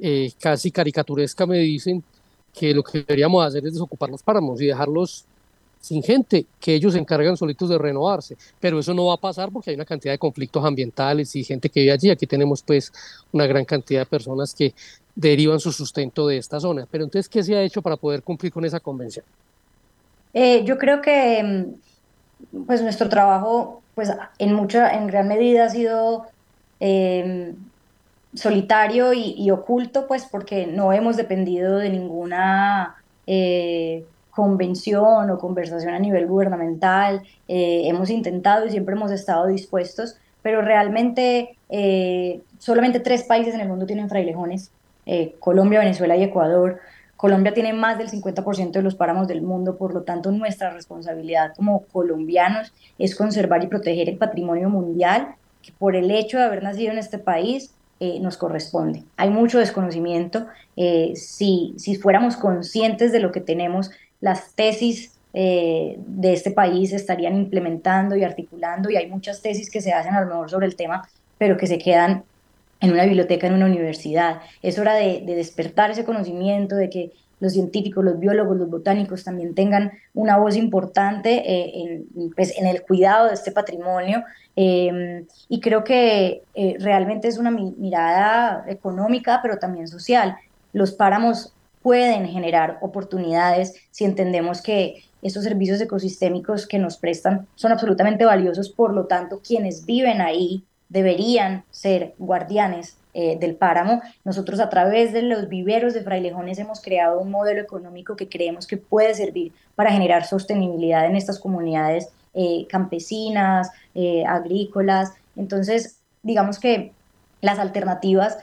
[0.00, 2.02] eh, casi caricaturesca, me dicen
[2.54, 5.26] que lo que deberíamos hacer es desocupar los páramos y dejarlos
[5.82, 9.50] sin gente, que ellos se encargan solitos de renovarse, pero eso no va a pasar
[9.50, 12.08] porque hay una cantidad de conflictos ambientales y gente que vive allí.
[12.08, 12.92] Aquí tenemos pues
[13.32, 14.72] una gran cantidad de personas que
[15.16, 16.86] derivan su sustento de esta zona.
[16.88, 19.24] Pero entonces, ¿qué se ha hecho para poder cumplir con esa convención?
[20.32, 25.68] Eh, yo creo que mm, pues nuestro trabajo pues en mucha, en gran medida ha
[25.68, 26.26] sido
[26.78, 27.54] eh,
[28.34, 35.94] solitario y, y, oculto, pues porque no hemos dependido de ninguna eh, convención o conversación
[35.94, 37.22] a nivel gubernamental.
[37.48, 43.60] Eh, hemos intentado y siempre hemos estado dispuestos, pero realmente eh, solamente tres países en
[43.60, 44.72] el mundo tienen frailejones,
[45.06, 46.80] eh, Colombia, Venezuela y Ecuador.
[47.16, 51.52] Colombia tiene más del 50% de los páramos del mundo, por lo tanto nuestra responsabilidad
[51.54, 56.62] como colombianos es conservar y proteger el patrimonio mundial, que por el hecho de haber
[56.62, 59.04] nacido en este país eh, nos corresponde.
[59.16, 60.48] Hay mucho desconocimiento.
[60.76, 63.92] Eh, si, si fuéramos conscientes de lo que tenemos,
[64.22, 69.82] las tesis eh, de este país estarían implementando y articulando y hay muchas tesis que
[69.82, 71.06] se hacen a lo mejor sobre el tema,
[71.36, 72.24] pero que se quedan
[72.80, 74.40] en una biblioteca, en una universidad.
[74.62, 77.12] Es hora de, de despertar ese conocimiento, de que
[77.42, 81.72] los científicos, los biólogos, los botánicos también tengan una voz importante eh,
[82.14, 84.22] en, pues, en, el cuidado de este patrimonio.
[84.54, 90.36] Eh, y creo que eh, realmente es una mirada económica, pero también social.
[90.72, 91.51] Los páramos
[91.82, 98.70] pueden generar oportunidades si entendemos que estos servicios ecosistémicos que nos prestan son absolutamente valiosos,
[98.70, 104.02] por lo tanto quienes viven ahí deberían ser guardianes eh, del páramo.
[104.24, 108.66] Nosotros a través de los viveros de frailejones hemos creado un modelo económico que creemos
[108.66, 115.12] que puede servir para generar sostenibilidad en estas comunidades eh, campesinas, eh, agrícolas.
[115.36, 116.92] Entonces, digamos que
[117.40, 118.38] las alternativas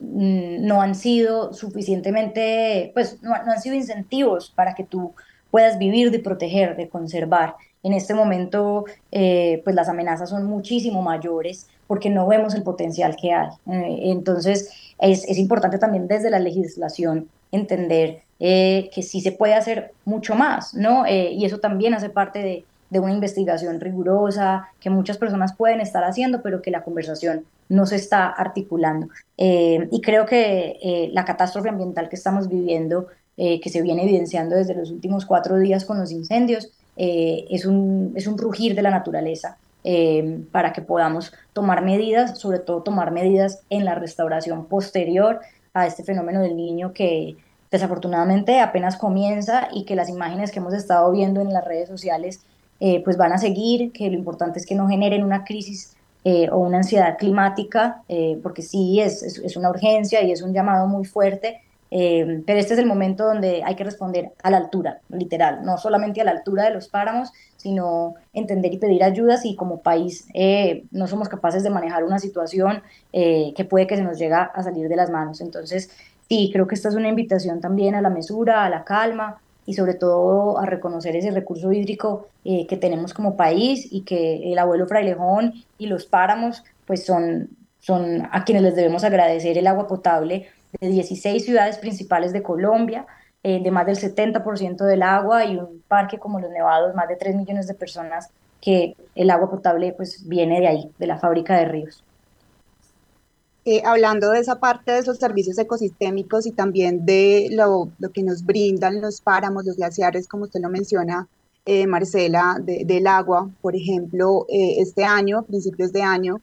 [0.00, 5.14] no han sido suficientemente, pues no, no, han sido incentivos para que tú
[5.50, 7.54] puedas vivir de proteger, de conservar.
[7.82, 13.16] En este momento, eh, pues las amenazas son muchísimo mayores porque no vemos el potencial
[13.16, 13.48] que hay.
[13.66, 19.54] Eh, entonces, es, es, importante también desde la legislación entender eh, que sí se puede
[19.54, 21.06] hacer mucho más, ¿no?
[21.08, 26.04] y eso también hace parte de, de una investigación rigurosa que muchas personas pueden estar
[26.04, 29.08] haciendo, pero que la conversación no se está articulando.
[29.36, 34.04] Eh, y creo que eh, la catástrofe ambiental que estamos viviendo, eh, que se viene
[34.04, 38.82] evidenciando desde los últimos cuatro días con los incendios, es, un, es un rugir de
[38.82, 39.56] la naturaleza.
[40.50, 45.38] para que podamos tomar medidas, sobre todo tomar medidas en la restauración posterior
[45.74, 47.36] a este fenómeno del niño que
[47.70, 52.40] desafortunadamente apenas comienza y que las imágenes que hemos estado viendo en las redes sociales
[53.04, 56.58] pues van a seguir, que lo importante es que no generen una crisis eh, o
[56.58, 61.04] una ansiedad climática, eh, porque sí es, es, una urgencia y es un llamado muy
[61.04, 65.64] fuerte, eh, pero este es el momento donde hay que responder a la altura, literal,
[65.64, 69.80] no solamente a la altura de los páramos, sino entender y pedir ayudas y como
[69.80, 70.28] país
[70.90, 74.88] no somos capaces de manejar una situación que puede que se nos llegue a salir
[74.88, 75.40] de las manos.
[75.40, 75.90] Entonces,
[76.28, 79.74] sí, creo que esta es una invitación también a la mesura, a la calma, y
[79.74, 84.58] sobre todo a reconocer ese recurso hídrico eh, que tenemos como país y que el
[84.58, 89.86] abuelo frailejón y los páramos pues son, son a quienes les debemos agradecer el agua
[89.86, 90.48] potable
[90.80, 93.06] de 16 ciudades principales de Colombia,
[93.42, 97.16] eh, de más del 70% del agua y un parque como los Nevados, más de
[97.16, 98.30] 3 millones de personas
[98.62, 102.02] que el agua potable pues viene de ahí, de la fábrica de ríos.
[103.70, 108.22] Eh, hablando de esa parte de esos servicios ecosistémicos y también de lo, lo, que
[108.22, 111.28] nos brindan los páramos, los glaciares, como usted lo menciona,
[111.66, 116.40] eh, Marcela, del agua, por ejemplo, eh, este año, principios de año,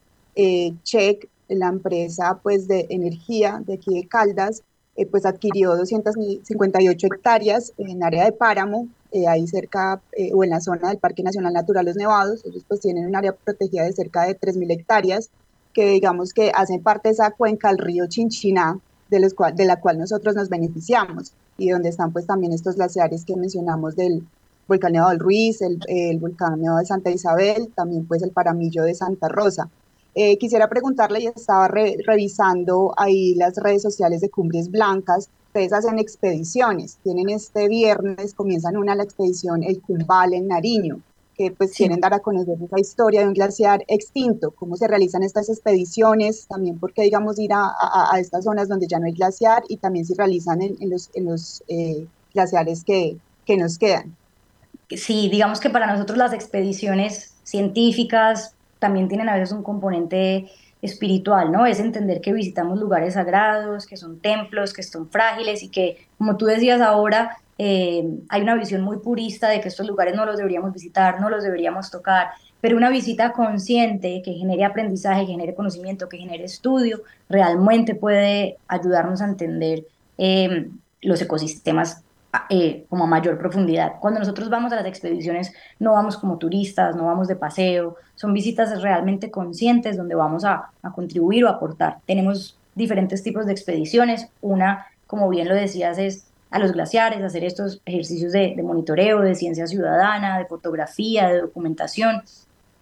[0.83, 4.61] Check, la empresa pues, de energía de aquí de Caldas,
[5.09, 8.87] pues adquirió 258 hectáreas en área de páramo,
[9.27, 9.99] ahí cerca
[10.31, 13.33] o en la zona del Parque Nacional Natural Los Nevados, ellos pues tienen un área
[13.33, 15.31] protegida de cerca de 3.000 hectáreas,
[15.75, 19.79] que digamos que hacen parte de esa cuenca del río Chinchiná, de, los de la
[19.81, 24.25] cual nosotros nos beneficiamos, y donde están pues también estos glaciares que mencionamos del
[24.67, 29.27] volcán del Ruiz, el, el volcán de Santa Isabel, también pues el paramillo de Santa
[29.27, 29.69] Rosa.
[30.15, 35.99] Eh, quisiera preguntarle, y estaba revisando ahí las redes sociales de Cumbres Blancas, ustedes hacen
[35.99, 41.01] expediciones, tienen este viernes, comienzan una la expedición El Cumbal en Nariño
[41.37, 45.23] que pues quieren dar a conocer esa historia de un glaciar extinto, cómo se realizan
[45.23, 47.71] estas expediciones, también porque digamos ir a,
[48.11, 51.25] a, estas zonas donde ya no hay glaciar y también se realizan en, los, en
[51.25, 54.15] los eh, glaciares que, que nos quedan.
[54.89, 60.49] Sí, digamos que para nosotros las expediciones científicas también tienen a veces un componente
[60.81, 61.65] espiritual, ¿no?
[61.65, 66.37] Es entender que visitamos lugares sagrados, que son templos, que son frágiles y que, como
[66.37, 70.37] tú decías ahora, eh, hay una visión muy purista de que estos lugares no los
[70.37, 72.29] deberíamos visitar, no los deberíamos tocar,
[72.59, 78.57] pero una visita consciente que genere aprendizaje, que genere conocimiento, que genere estudio, realmente puede
[78.67, 79.85] ayudarnos a entender
[80.17, 80.69] eh,
[81.01, 82.01] los ecosistemas
[82.49, 83.93] eh, como a mayor profundidad.
[84.01, 88.33] Cuando nosotros vamos a las expediciones, no vamos como turistas, no vamos de paseo, son
[88.33, 91.99] visitas realmente conscientes donde vamos a, a contribuir o aportar.
[92.05, 97.43] Tenemos diferentes tipos de expediciones, una, como bien lo decías, es a los glaciares, hacer
[97.43, 102.23] estos ejercicios de, monitoreo, de ciencia ciudadana, de fotografía, de documentación.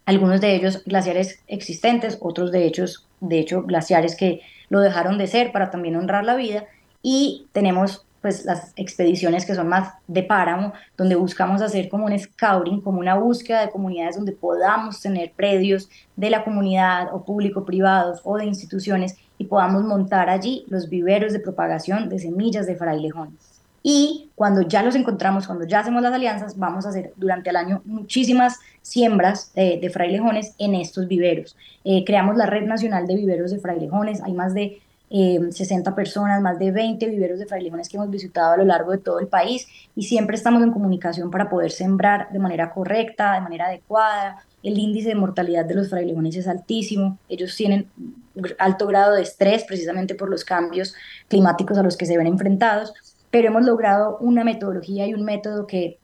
[0.06, 5.28] Algunos de ellos glaciares existentes, otros de, hechos, de hecho glaciares que lo dejaron de
[5.28, 6.66] ser para también honrar la vida.
[7.02, 12.18] Y tenemos pues las expediciones que son más de páramo, donde buscamos hacer como un
[12.18, 18.22] scouting, como una búsqueda de comunidades donde podamos tener predios de la comunidad o público-privados
[18.24, 23.38] o de instituciones y podamos montar allí los viveros de propagación de semillas de frailejón.
[23.86, 27.58] Y cuando ya los encontramos, cuando ya hacemos las alianzas, vamos a hacer durante el
[27.58, 31.58] año muchísimas siembras de frailejones en estos viveros.
[31.84, 34.22] Eh, creamos la Red Nacional de Viveros de Frailejones.
[34.24, 38.54] Hay más de 60 eh, personas, más de 20 viveros de frailejones que hemos visitado
[38.54, 42.30] a lo largo de todo el país y siempre estamos en comunicación para poder sembrar
[42.32, 44.44] de manera correcta, de manera adecuada.
[44.64, 47.20] El índice de mortalidad de los frailejones es altísimo.
[47.30, 47.88] Ellos tienen
[48.58, 50.96] alto grado de estrés precisamente por los cambios
[51.28, 52.94] climáticos a los que se ven enfrentados
[53.34, 55.98] pero hemos logrado una metodología y un método que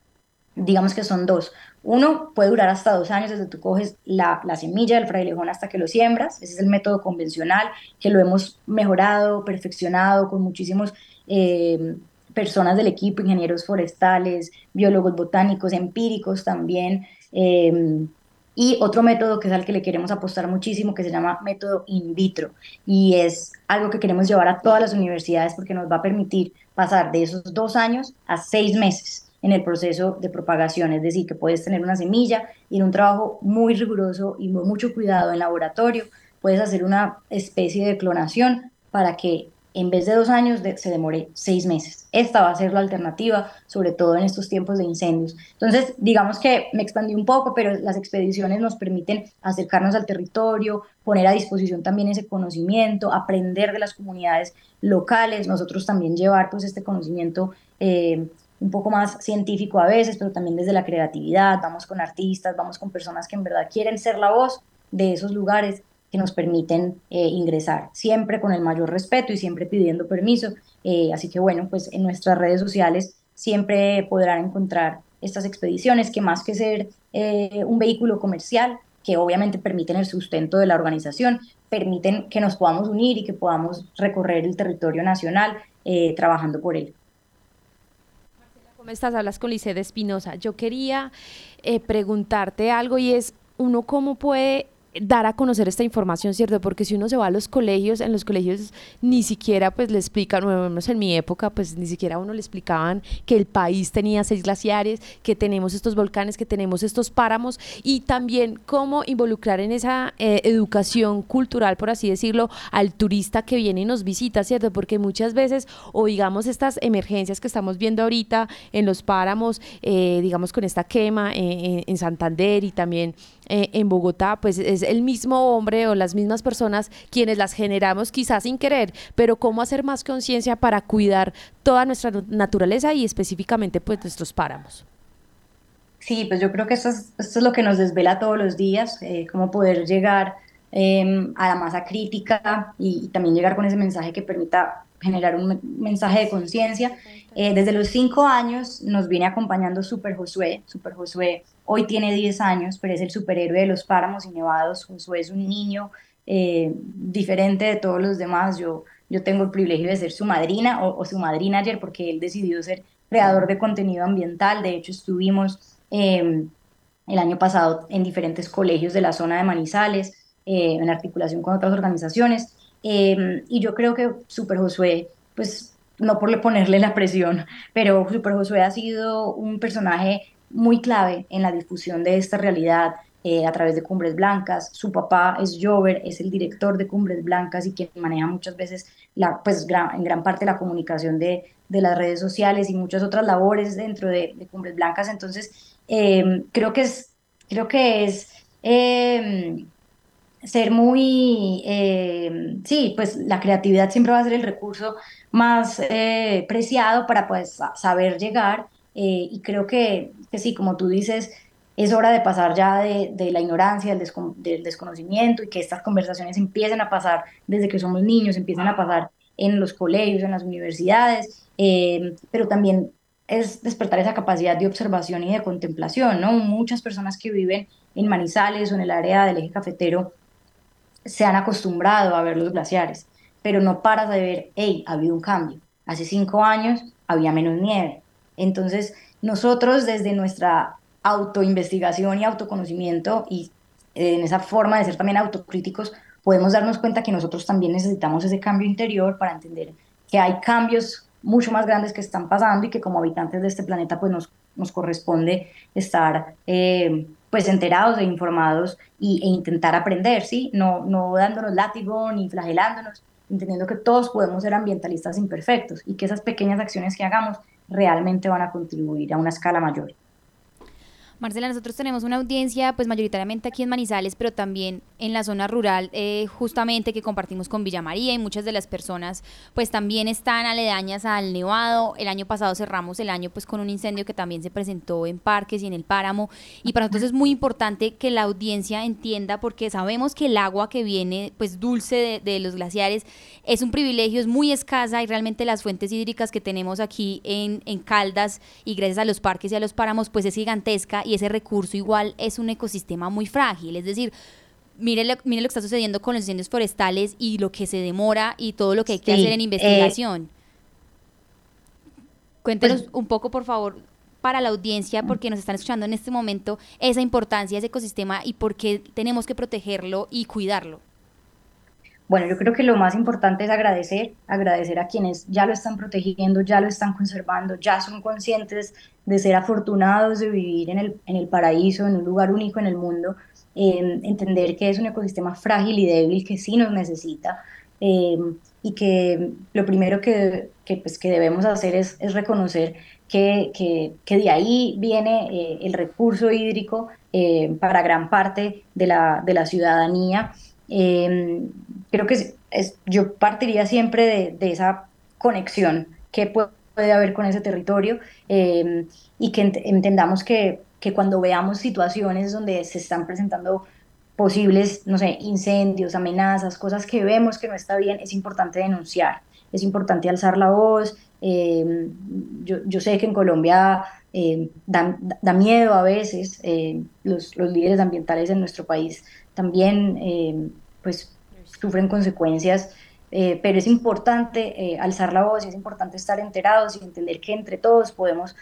[0.56, 1.52] digamos que son dos.
[1.84, 5.68] Uno puede durar hasta dos años desde tú coges la, la, semilla del frailejón hasta
[5.68, 6.42] que lo siembras.
[6.42, 7.68] Ese es el método convencional
[8.00, 10.92] que lo hemos mejorado, perfeccionado con muchísimos
[11.28, 11.94] eh,
[12.34, 17.06] personas del equipo, ingenieros forestales, biólogos botánicos, empíricos también.
[17.30, 18.08] Eh,
[18.54, 21.84] y otro método que es al que le queremos apostar muchísimo, que se llama método
[21.86, 22.50] in vitro.
[22.86, 26.52] Y es algo que queremos llevar a todas las universidades porque nos va a permitir
[26.74, 30.92] pasar de esos dos años a seis meses en el proceso de propagación.
[30.92, 34.92] Es decir, que puedes tener una semilla y un trabajo muy riguroso y con mucho
[34.92, 36.04] cuidado en laboratorio,
[36.40, 41.28] puedes hacer una especie de clonación para que en vez de dos años se demore
[41.34, 41.99] seis meses.
[42.12, 45.36] Esta va a ser la alternativa, sobre todo en estos tiempos de incendios.
[45.52, 50.82] Entonces, digamos que me expandí un poco, pero las expediciones nos permiten acercarnos al territorio,
[51.04, 56.64] poner a disposición también ese conocimiento, aprender de las comunidades locales, nosotros también llevar pues
[56.64, 58.26] este conocimiento eh,
[58.60, 62.78] un poco más científico a veces, pero también desde la creatividad, vamos con artistas, vamos
[62.78, 67.00] con personas que en verdad quieren ser la voz de esos lugares que nos permiten
[67.10, 70.54] eh, ingresar, siempre con el mayor respeto y siempre pidiendo permiso.
[70.82, 76.20] Eh, así que bueno, pues en nuestras redes sociales siempre podrán encontrar estas expediciones que
[76.20, 81.40] más que ser eh, un vehículo comercial, que obviamente permiten el sustento de la organización,
[81.68, 85.56] permiten que nos podamos unir y que podamos recorrer el territorio nacional
[86.14, 86.94] trabajando por él.
[88.76, 89.14] ¿Cómo estás?
[89.14, 90.34] Hablas con Lice Espinosa.
[90.36, 91.10] Yo quería
[91.86, 94.66] preguntarte algo y es, ¿uno cómo puede
[94.98, 96.60] dar a conocer esta información, ¿cierto?
[96.60, 99.98] Porque si uno se va a los colegios, en los colegios ni siquiera pues le
[99.98, 103.46] explican, bueno, menos en mi época, pues ni siquiera a uno le explicaban que el
[103.46, 109.04] país tenía seis glaciares, que tenemos estos volcanes, que tenemos estos páramos y también cómo
[109.06, 114.02] involucrar en esa eh, educación cultural, por así decirlo, al turista que viene y nos
[114.02, 114.72] visita, ¿cierto?
[114.72, 120.18] Porque muchas veces, o digamos estas emergencias que estamos viendo ahorita en los páramos, eh,
[120.20, 123.14] digamos con esta quema eh, en Santander y también
[123.50, 128.44] en Bogotá, pues es el mismo hombre o las mismas personas quienes las generamos quizás
[128.44, 131.32] sin querer, pero cómo hacer más conciencia para cuidar
[131.62, 134.84] toda nuestra naturaleza y específicamente pues nuestros páramos.
[136.00, 138.56] Sí, pues yo creo que esto es, esto es lo que nos desvela todos los
[138.56, 140.34] días, eh, cómo poder llegar
[140.72, 145.60] em, a la masa crítica y, también llegar con ese mensaje que permita generar un
[145.78, 146.92] mensaje de conciencia.
[147.34, 150.62] Eh, desde los cinco años nos viene acompañando Super Josué.
[150.66, 154.86] Super Josué Hoy tiene 10 años, pero es el superhéroe de los páramos y nevados.
[154.86, 155.92] Josué es un niño
[156.26, 158.58] eh, diferente de todos los demás.
[158.58, 162.18] Yo, yo tengo el privilegio de ser su madrina o, su madrina ayer porque él
[162.18, 164.64] decidió ser creador de contenido ambiental.
[164.64, 165.60] De hecho, estuvimos
[165.92, 166.48] em,
[167.06, 171.54] el año pasado en diferentes colegios de la zona de Manizales, eh, en articulación con
[171.54, 172.52] otras organizaciones.
[172.82, 175.06] Em, y yo creo que Super Josué,
[175.36, 181.26] pues no por ponerle la presión, pero Super Josué ha sido un personaje muy clave
[181.30, 184.70] en la difusión de esta realidad eh, a través de Cumbres Blancas.
[184.72, 188.86] Su papá es Jover, es el director de Cumbres Blancas y quien maneja muchas veces,
[189.14, 193.26] la, pues en gran parte la comunicación de, de, las redes sociales y muchas otras
[193.26, 195.10] labores dentro de, Cumbres Blancas.
[195.10, 197.14] Entonces, em, creo que es,
[197.48, 198.32] creo que es
[198.62, 199.66] em,
[200.42, 204.96] ser muy, em, sí, pues la creatividad siempre va a ser el recurso
[205.30, 210.88] más eh, preciado para pues, saber llegar eh, y creo que, que, sí, como tú
[210.88, 211.30] dices,
[211.76, 215.82] es hora de pasar ya de, de la ignorancia, del, del, desconocimiento y que estas
[215.82, 220.32] conversaciones empiecen a pasar desde que somos niños, empiecen a pasar en los colegios, en
[220.32, 222.92] las universidades, eh, pero también
[223.26, 226.32] es despertar esa capacidad de observación y de contemplación, ¿no?
[226.32, 230.12] Muchas personas que viven en Manizales o en el área del eje cafetero
[231.04, 233.06] se han acostumbrado a ver los glaciares,
[233.40, 235.60] pero no paras de ver, hey, ha habido un cambio.
[235.86, 238.02] Hace cinco años había menos nieve,
[238.42, 243.50] entonces, nosotros desde nuestra autoinvestigación y autoconocimiento y
[243.94, 248.24] eh, en esa forma de ser también autocríticos, podemos darnos cuenta que nosotros también necesitamos
[248.24, 249.72] ese cambio interior para entender
[250.10, 253.62] que hay cambios mucho más grandes que están pasando y que como habitantes de este
[253.62, 260.22] planeta pues nos, nos corresponde estar eh, pues enterados e informados y, e intentar aprender,
[260.22, 260.50] ¿sí?
[260.52, 266.06] No, no dándonos látigo ni flagelándonos, entendiendo que todos podemos ser ambientalistas imperfectos y que
[266.06, 267.38] esas pequeñas acciones que hagamos
[267.70, 269.94] realmente van a contribuir a una escala mayor.
[271.20, 275.48] Marcela, nosotros tenemos una audiencia pues mayoritariamente aquí en Manizales, pero también en la zona
[275.48, 280.08] rural, eh, justamente que compartimos con Villa María y muchas de las personas pues también
[280.08, 281.94] están aledañas al Nevado.
[281.98, 285.18] El año pasado cerramos el año pues con un incendio que también se presentó en
[285.18, 286.30] parques y en el páramo
[286.62, 290.70] y para nosotros es muy importante que la audiencia entienda porque sabemos que el agua
[290.70, 293.04] que viene pues dulce de, los glaciares
[293.44, 297.62] es un privilegio, es muy escasa y realmente las fuentes hídricas que tenemos aquí en,
[297.66, 301.28] en Caldas y gracias a los parques y a los páramos pues es gigantesca ese
[301.28, 303.76] recurso igual es un ecosistema muy frágil.
[303.76, 304.12] Es decir,
[304.78, 307.78] mire lo, mire lo que está sucediendo con los incendios forestales y lo que se
[307.78, 310.28] demora y todo lo que hay que hacer en eh, investigación.
[312.42, 313.78] Cuéntenos pues un poco, por favor,
[314.20, 318.20] para la audiencia, porque nos están escuchando en este momento, esa importancia de ese ecosistema
[318.24, 320.80] y por qué tenemos que protegerlo y cuidarlo.
[322.10, 325.76] Bueno, yo creo que lo más importante es agradecer, agradecer a quienes ya lo están
[325.76, 328.74] protegiendo, ya lo están conservando, ya son conscientes
[329.06, 332.66] de ser afortunados de vivir en el, en el paraíso, en un lugar único en
[332.66, 333.14] el mundo,
[333.54, 337.44] entender que es un ecosistema frágil y débil que sí nos necesita.
[337.80, 338.18] eh,
[338.62, 342.74] y que lo primero que, que, pues, que debemos hacer es, es reconocer
[343.08, 348.86] que, que, que, de ahí viene eh, el recurso hídrico eh, para gran parte de
[348.86, 350.32] la, de la ciudadanía.
[350.70, 354.86] Creo que es, yo partiría siempre de, de esa
[355.18, 356.50] conexión que puede,
[356.92, 362.78] haber con ese territorio y que ent entendamos que, que cuando veamos situaciones donde se
[362.78, 363.64] están presentando
[364.16, 369.20] posibles, no sé, incendios, amenazas, cosas que vemos que no está bien, es importante denunciar,
[369.52, 370.96] es importante alzar la voz.
[371.20, 371.90] Eh,
[372.44, 373.84] yo, yo, sé que en Colombia
[374.66, 376.40] da, da, miedo a veces,
[377.04, 379.04] los, los, líderes ambientales en nuestro país
[379.34, 380.48] también eh,
[380.82, 381.12] pues,
[381.60, 382.74] sufren consecuencias,
[383.10, 387.58] eh, pero es importante alzar la voz es importante estar enterados y entender que entre
[387.58, 388.36] todos podemos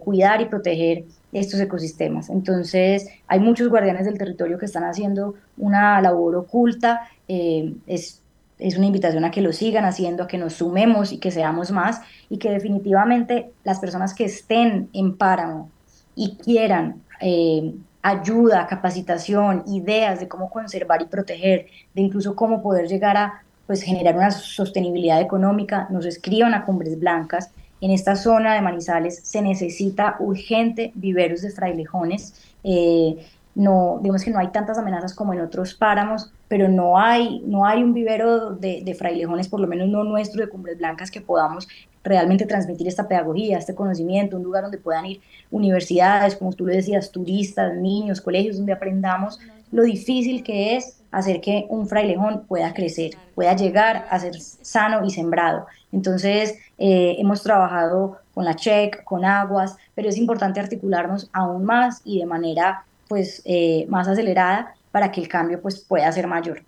[0.00, 2.28] cuidar y proteger estos ecosistemas.
[2.28, 7.08] Entonces, hay muchos guardianes del territorio que están haciendo una labor oculta.
[7.26, 8.20] Eh, es,
[8.58, 11.70] es una invitación a que lo sigan haciendo, a que nos sumemos y que seamos
[11.70, 15.70] más y que definitivamente las personas que estén en páramo
[16.14, 22.88] y quieran eh, ayuda, capacitación, ideas de cómo conservar y proteger, de incluso cómo poder
[22.88, 27.50] llegar a pues, generar una sostenibilidad económica, nos escriban a Cumbres Blancas
[27.82, 32.32] en esta zona de Manizales se necesita urgente viveros de frailejones.
[32.62, 37.40] Eh, no, digamos que no hay tantas amenazas como en otros páramos, pero no hay,
[37.46, 41.10] no hay un vivero de, de, frailejones, por lo menos no nuestro, de Cumbres Blancas,
[41.10, 41.68] que podamos
[42.04, 46.76] realmente transmitir esta pedagogía, este conocimiento, un lugar donde puedan ir universidades, como tú le
[46.76, 49.38] decías, turistas, niños, colegios, donde aprendamos
[49.70, 55.04] lo difícil que es hacer que un frailejón pueda crecer, pueda llegar a ser sano
[55.04, 55.66] y sembrado.
[55.92, 62.00] Entonces, eh, hemos trabajado con la CHEC, con Aguas, pero es importante articularnos aún más
[62.04, 66.62] y de manera pues, eh, más acelerada para que el cambio pues, pueda ser mayor.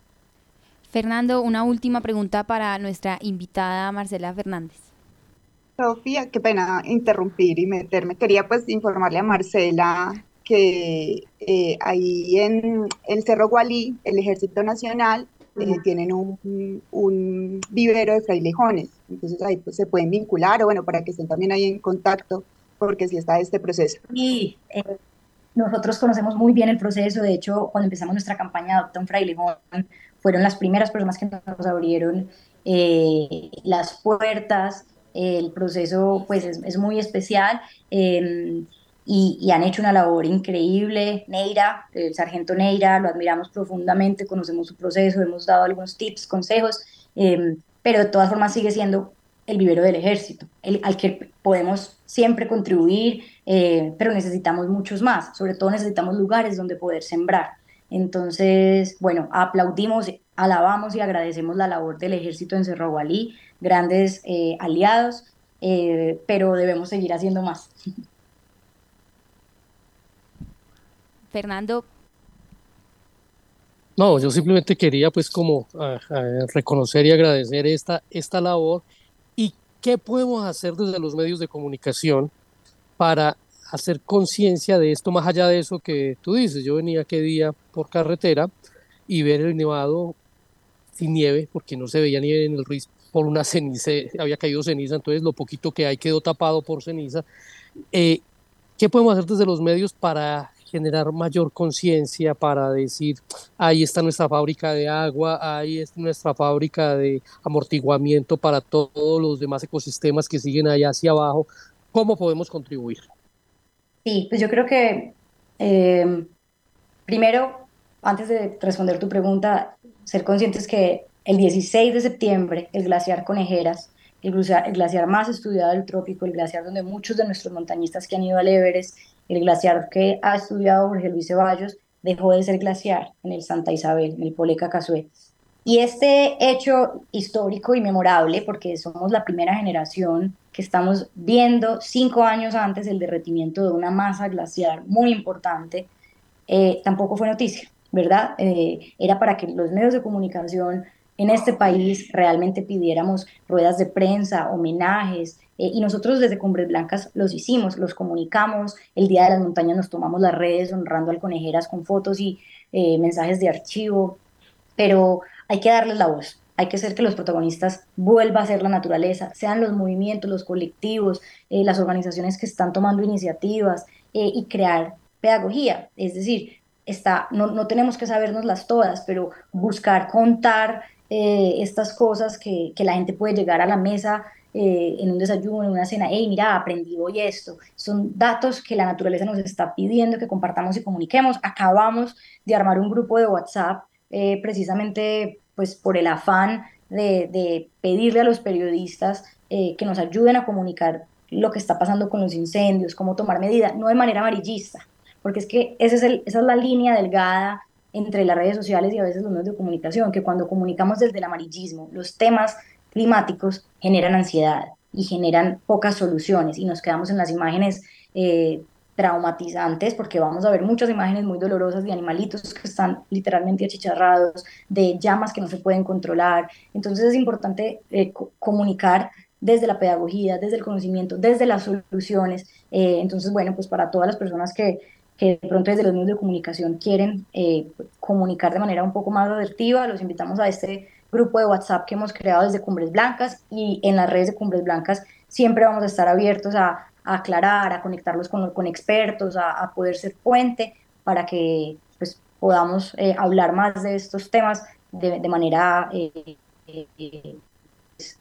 [0.91, 4.77] Fernando, una última pregunta para nuestra invitada Marcela Fernández.
[5.79, 8.17] Sofía, qué pena interrumpir y meterme.
[8.17, 15.27] Quería pues informarle a Marcela que eh, ahí en el Cerro Gualí, el Ejército Nacional,
[15.59, 18.91] eh, tienen un, un, vivero de frailejones.
[19.09, 22.45] Entonces ahí pues, se pueden vincular o bueno, para que estén también ahí en contacto,
[22.79, 23.99] porque si está este proceso.
[24.13, 24.99] Sí, eh,
[25.55, 27.23] nosotros conocemos muy bien el proceso.
[27.23, 29.57] De hecho, cuando empezamos nuestra campaña Adopta un Frailejón,
[30.21, 32.29] fueron las primeras personas que nos abrieron
[32.65, 34.87] eh, las puertas.
[35.13, 37.61] El proceso pues es, muy especial.
[37.91, 38.65] Eh,
[39.07, 41.25] y, han hecho una labor increíble.
[41.29, 46.81] Neira, el sargento Neira, lo admiramos profundamente, conocemos su proceso, hemos dado algunos tips, consejos,
[47.17, 49.13] eh, pero de todas formas sigue siendo
[49.47, 55.37] el vivero del ejército, el, al que podemos siempre contribuir, eh, pero necesitamos muchos más,
[55.37, 57.51] sobre todo necesitamos lugares donde poder sembrar.
[57.91, 64.57] Entonces, bueno, aplaudimos, alabamos y agradecemos la labor del ejército en Cerro Gualí, grandes eh,
[64.59, 65.25] aliados,
[65.61, 67.71] eh, pero debemos seguir haciendo más.
[71.31, 71.85] Fernando.
[73.97, 78.83] No, yo simplemente quería pues como a, a reconocer y agradecer esta, esta labor
[79.85, 82.31] qué podemos hacer desde los medios de comunicación
[82.97, 83.37] para
[83.71, 86.65] hacer conciencia de esto, más allá de eso que tú dices.
[86.65, 88.49] Yo venía aquel día por carretera
[89.07, 90.15] y ver el nevado
[90.95, 94.63] sin nieve, porque no se veía nieve en el Ruiz por una ceniza, había caído
[94.63, 97.23] ceniza, entonces lo poquito que hay quedó tapado por ceniza.
[97.93, 98.21] Eh,
[98.79, 103.19] ¿Qué podemos hacer desde los medios para generar mayor conciencia para decir,
[103.57, 109.39] ahí está nuestra fábrica de agua, ahí está nuestra fábrica de amortiguamiento para todos los
[109.39, 111.47] demás ecosistemas que siguen allá hacia abajo,
[111.93, 112.99] ¿cómo podemos contribuir?
[114.05, 115.15] Sí, pues yo creo que
[115.61, 116.27] eh,
[117.07, 117.69] primero,
[118.03, 123.91] antes de responder tu pregunta, ser conscientes que el 16 de septiembre el glaciar Conejeras
[124.25, 128.09] el glaciar, el glaciar, más estudiado del trópico, el glaciar donde muchos de nuestros montañistas
[128.09, 128.97] que han ido al Everest
[129.29, 133.73] el glaciar que ha estudiado Jorge Luis Ceballos dejó de ser glaciar en el Santa
[133.73, 135.09] Isabel, en el Poleca Casué.
[135.65, 142.23] Y este hecho histórico y memorable, porque somos la primera generación que estamos viendo cinco
[142.23, 145.89] años antes el derretimiento de una masa glaciar muy importante,
[146.47, 148.35] eh, tampoco fue noticia, ¿verdad?
[148.37, 150.85] Eh, era para que los medios de comunicación
[151.17, 157.11] en este país realmente pidiéramos ruedas de prensa, homenajes, eh, y nosotros desde Cumbres Blancas
[157.15, 158.75] los hicimos, los comunicamos.
[158.95, 162.41] El Día de las Montañas nos tomamos las redes honrando al Conejeras con fotos y
[162.73, 164.19] eh, mensajes de archivo,
[164.77, 166.41] pero hay que darles la voz.
[166.57, 170.45] Hay que hacer que los protagonistas vuelva a ser la naturaleza, sean los movimientos, los
[170.45, 173.87] colectivos, eh, las organizaciones que están tomando iniciativas
[174.17, 175.91] y crear pedagogía.
[175.97, 182.73] Es decir, está, no, no tenemos que sabernoslas todas, pero buscar contar estas cosas que,
[182.77, 184.25] que, la gente puede llegar a la mesa
[184.55, 187.59] eh, en un desayuno, en una cena, hey, mira, aprendí hoy esto.
[187.75, 191.39] Son datos que la naturaleza nos está pidiendo que compartamos y comuniquemos.
[191.43, 197.69] Acabamos de armar un grupo de WhatsApp eh, precisamente pues por el afán de, de
[197.81, 202.35] pedirle a los periodistas que nos ayuden a comunicar lo que está pasando con los
[202.35, 204.87] incendios, cómo tomar medidas, no de manera amarillista,
[205.23, 208.93] porque es que ese es el, esa es la línea delgada entre las redes sociales
[208.93, 212.57] y a veces los medios de comunicación, que cuando comunicamos desde el amarillismo, los temas
[212.95, 217.83] climáticos generan ansiedad y generan pocas soluciones y nos quedamos en las imágenes
[218.15, 218.63] eh,
[218.95, 224.45] traumatizantes porque vamos a ver muchas imágenes muy dolorosas de animalitos que están literalmente achicharrados,
[224.69, 226.49] de llamas que no se pueden controlar.
[226.73, 232.49] Entonces es importante eh, comunicar desde la pedagogía, desde el conocimiento, desde las soluciones.
[232.71, 234.79] Eh, entonces, bueno, pues para todas las personas que,
[235.19, 237.27] que de pronto desde los medios de comunicación quieren
[237.99, 241.95] comunicar de manera un poco más asertiva, los invitamos a este grupo de WhatsApp que
[241.95, 245.87] hemos creado desde Cumbres Blancas y en las redes de Cumbres Blancas siempre vamos a
[245.87, 251.77] estar abiertos a, aclarar, a conectarlos con, con expertos, a, poder ser puente para que
[251.99, 255.91] pues, podamos eh, hablar más de estos temas de, de manera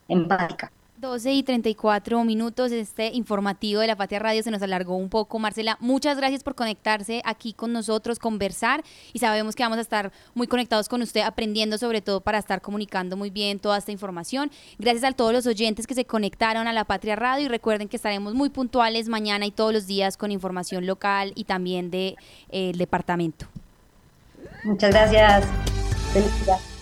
[0.08, 0.70] empática.
[1.04, 5.38] 12 y 34 minutos, este informativo de la Patria Radio se nos alargó un poco.
[5.38, 8.82] Marcela, muchas gracias por conectarse aquí con nosotros, conversar
[9.12, 12.62] y sabemos que vamos a estar muy conectados con usted, aprendiendo sobre todo para estar
[12.62, 14.50] comunicando muy bien toda esta información.
[14.78, 17.96] Gracias a todos los oyentes que se conectaron a la Patria Radio y recuerden que
[17.96, 22.16] estaremos muy puntuales mañana y todos los días con información local y también del
[22.50, 23.46] de, eh, departamento.
[24.64, 25.44] Muchas gracias.
[26.14, 26.73] Felicidades.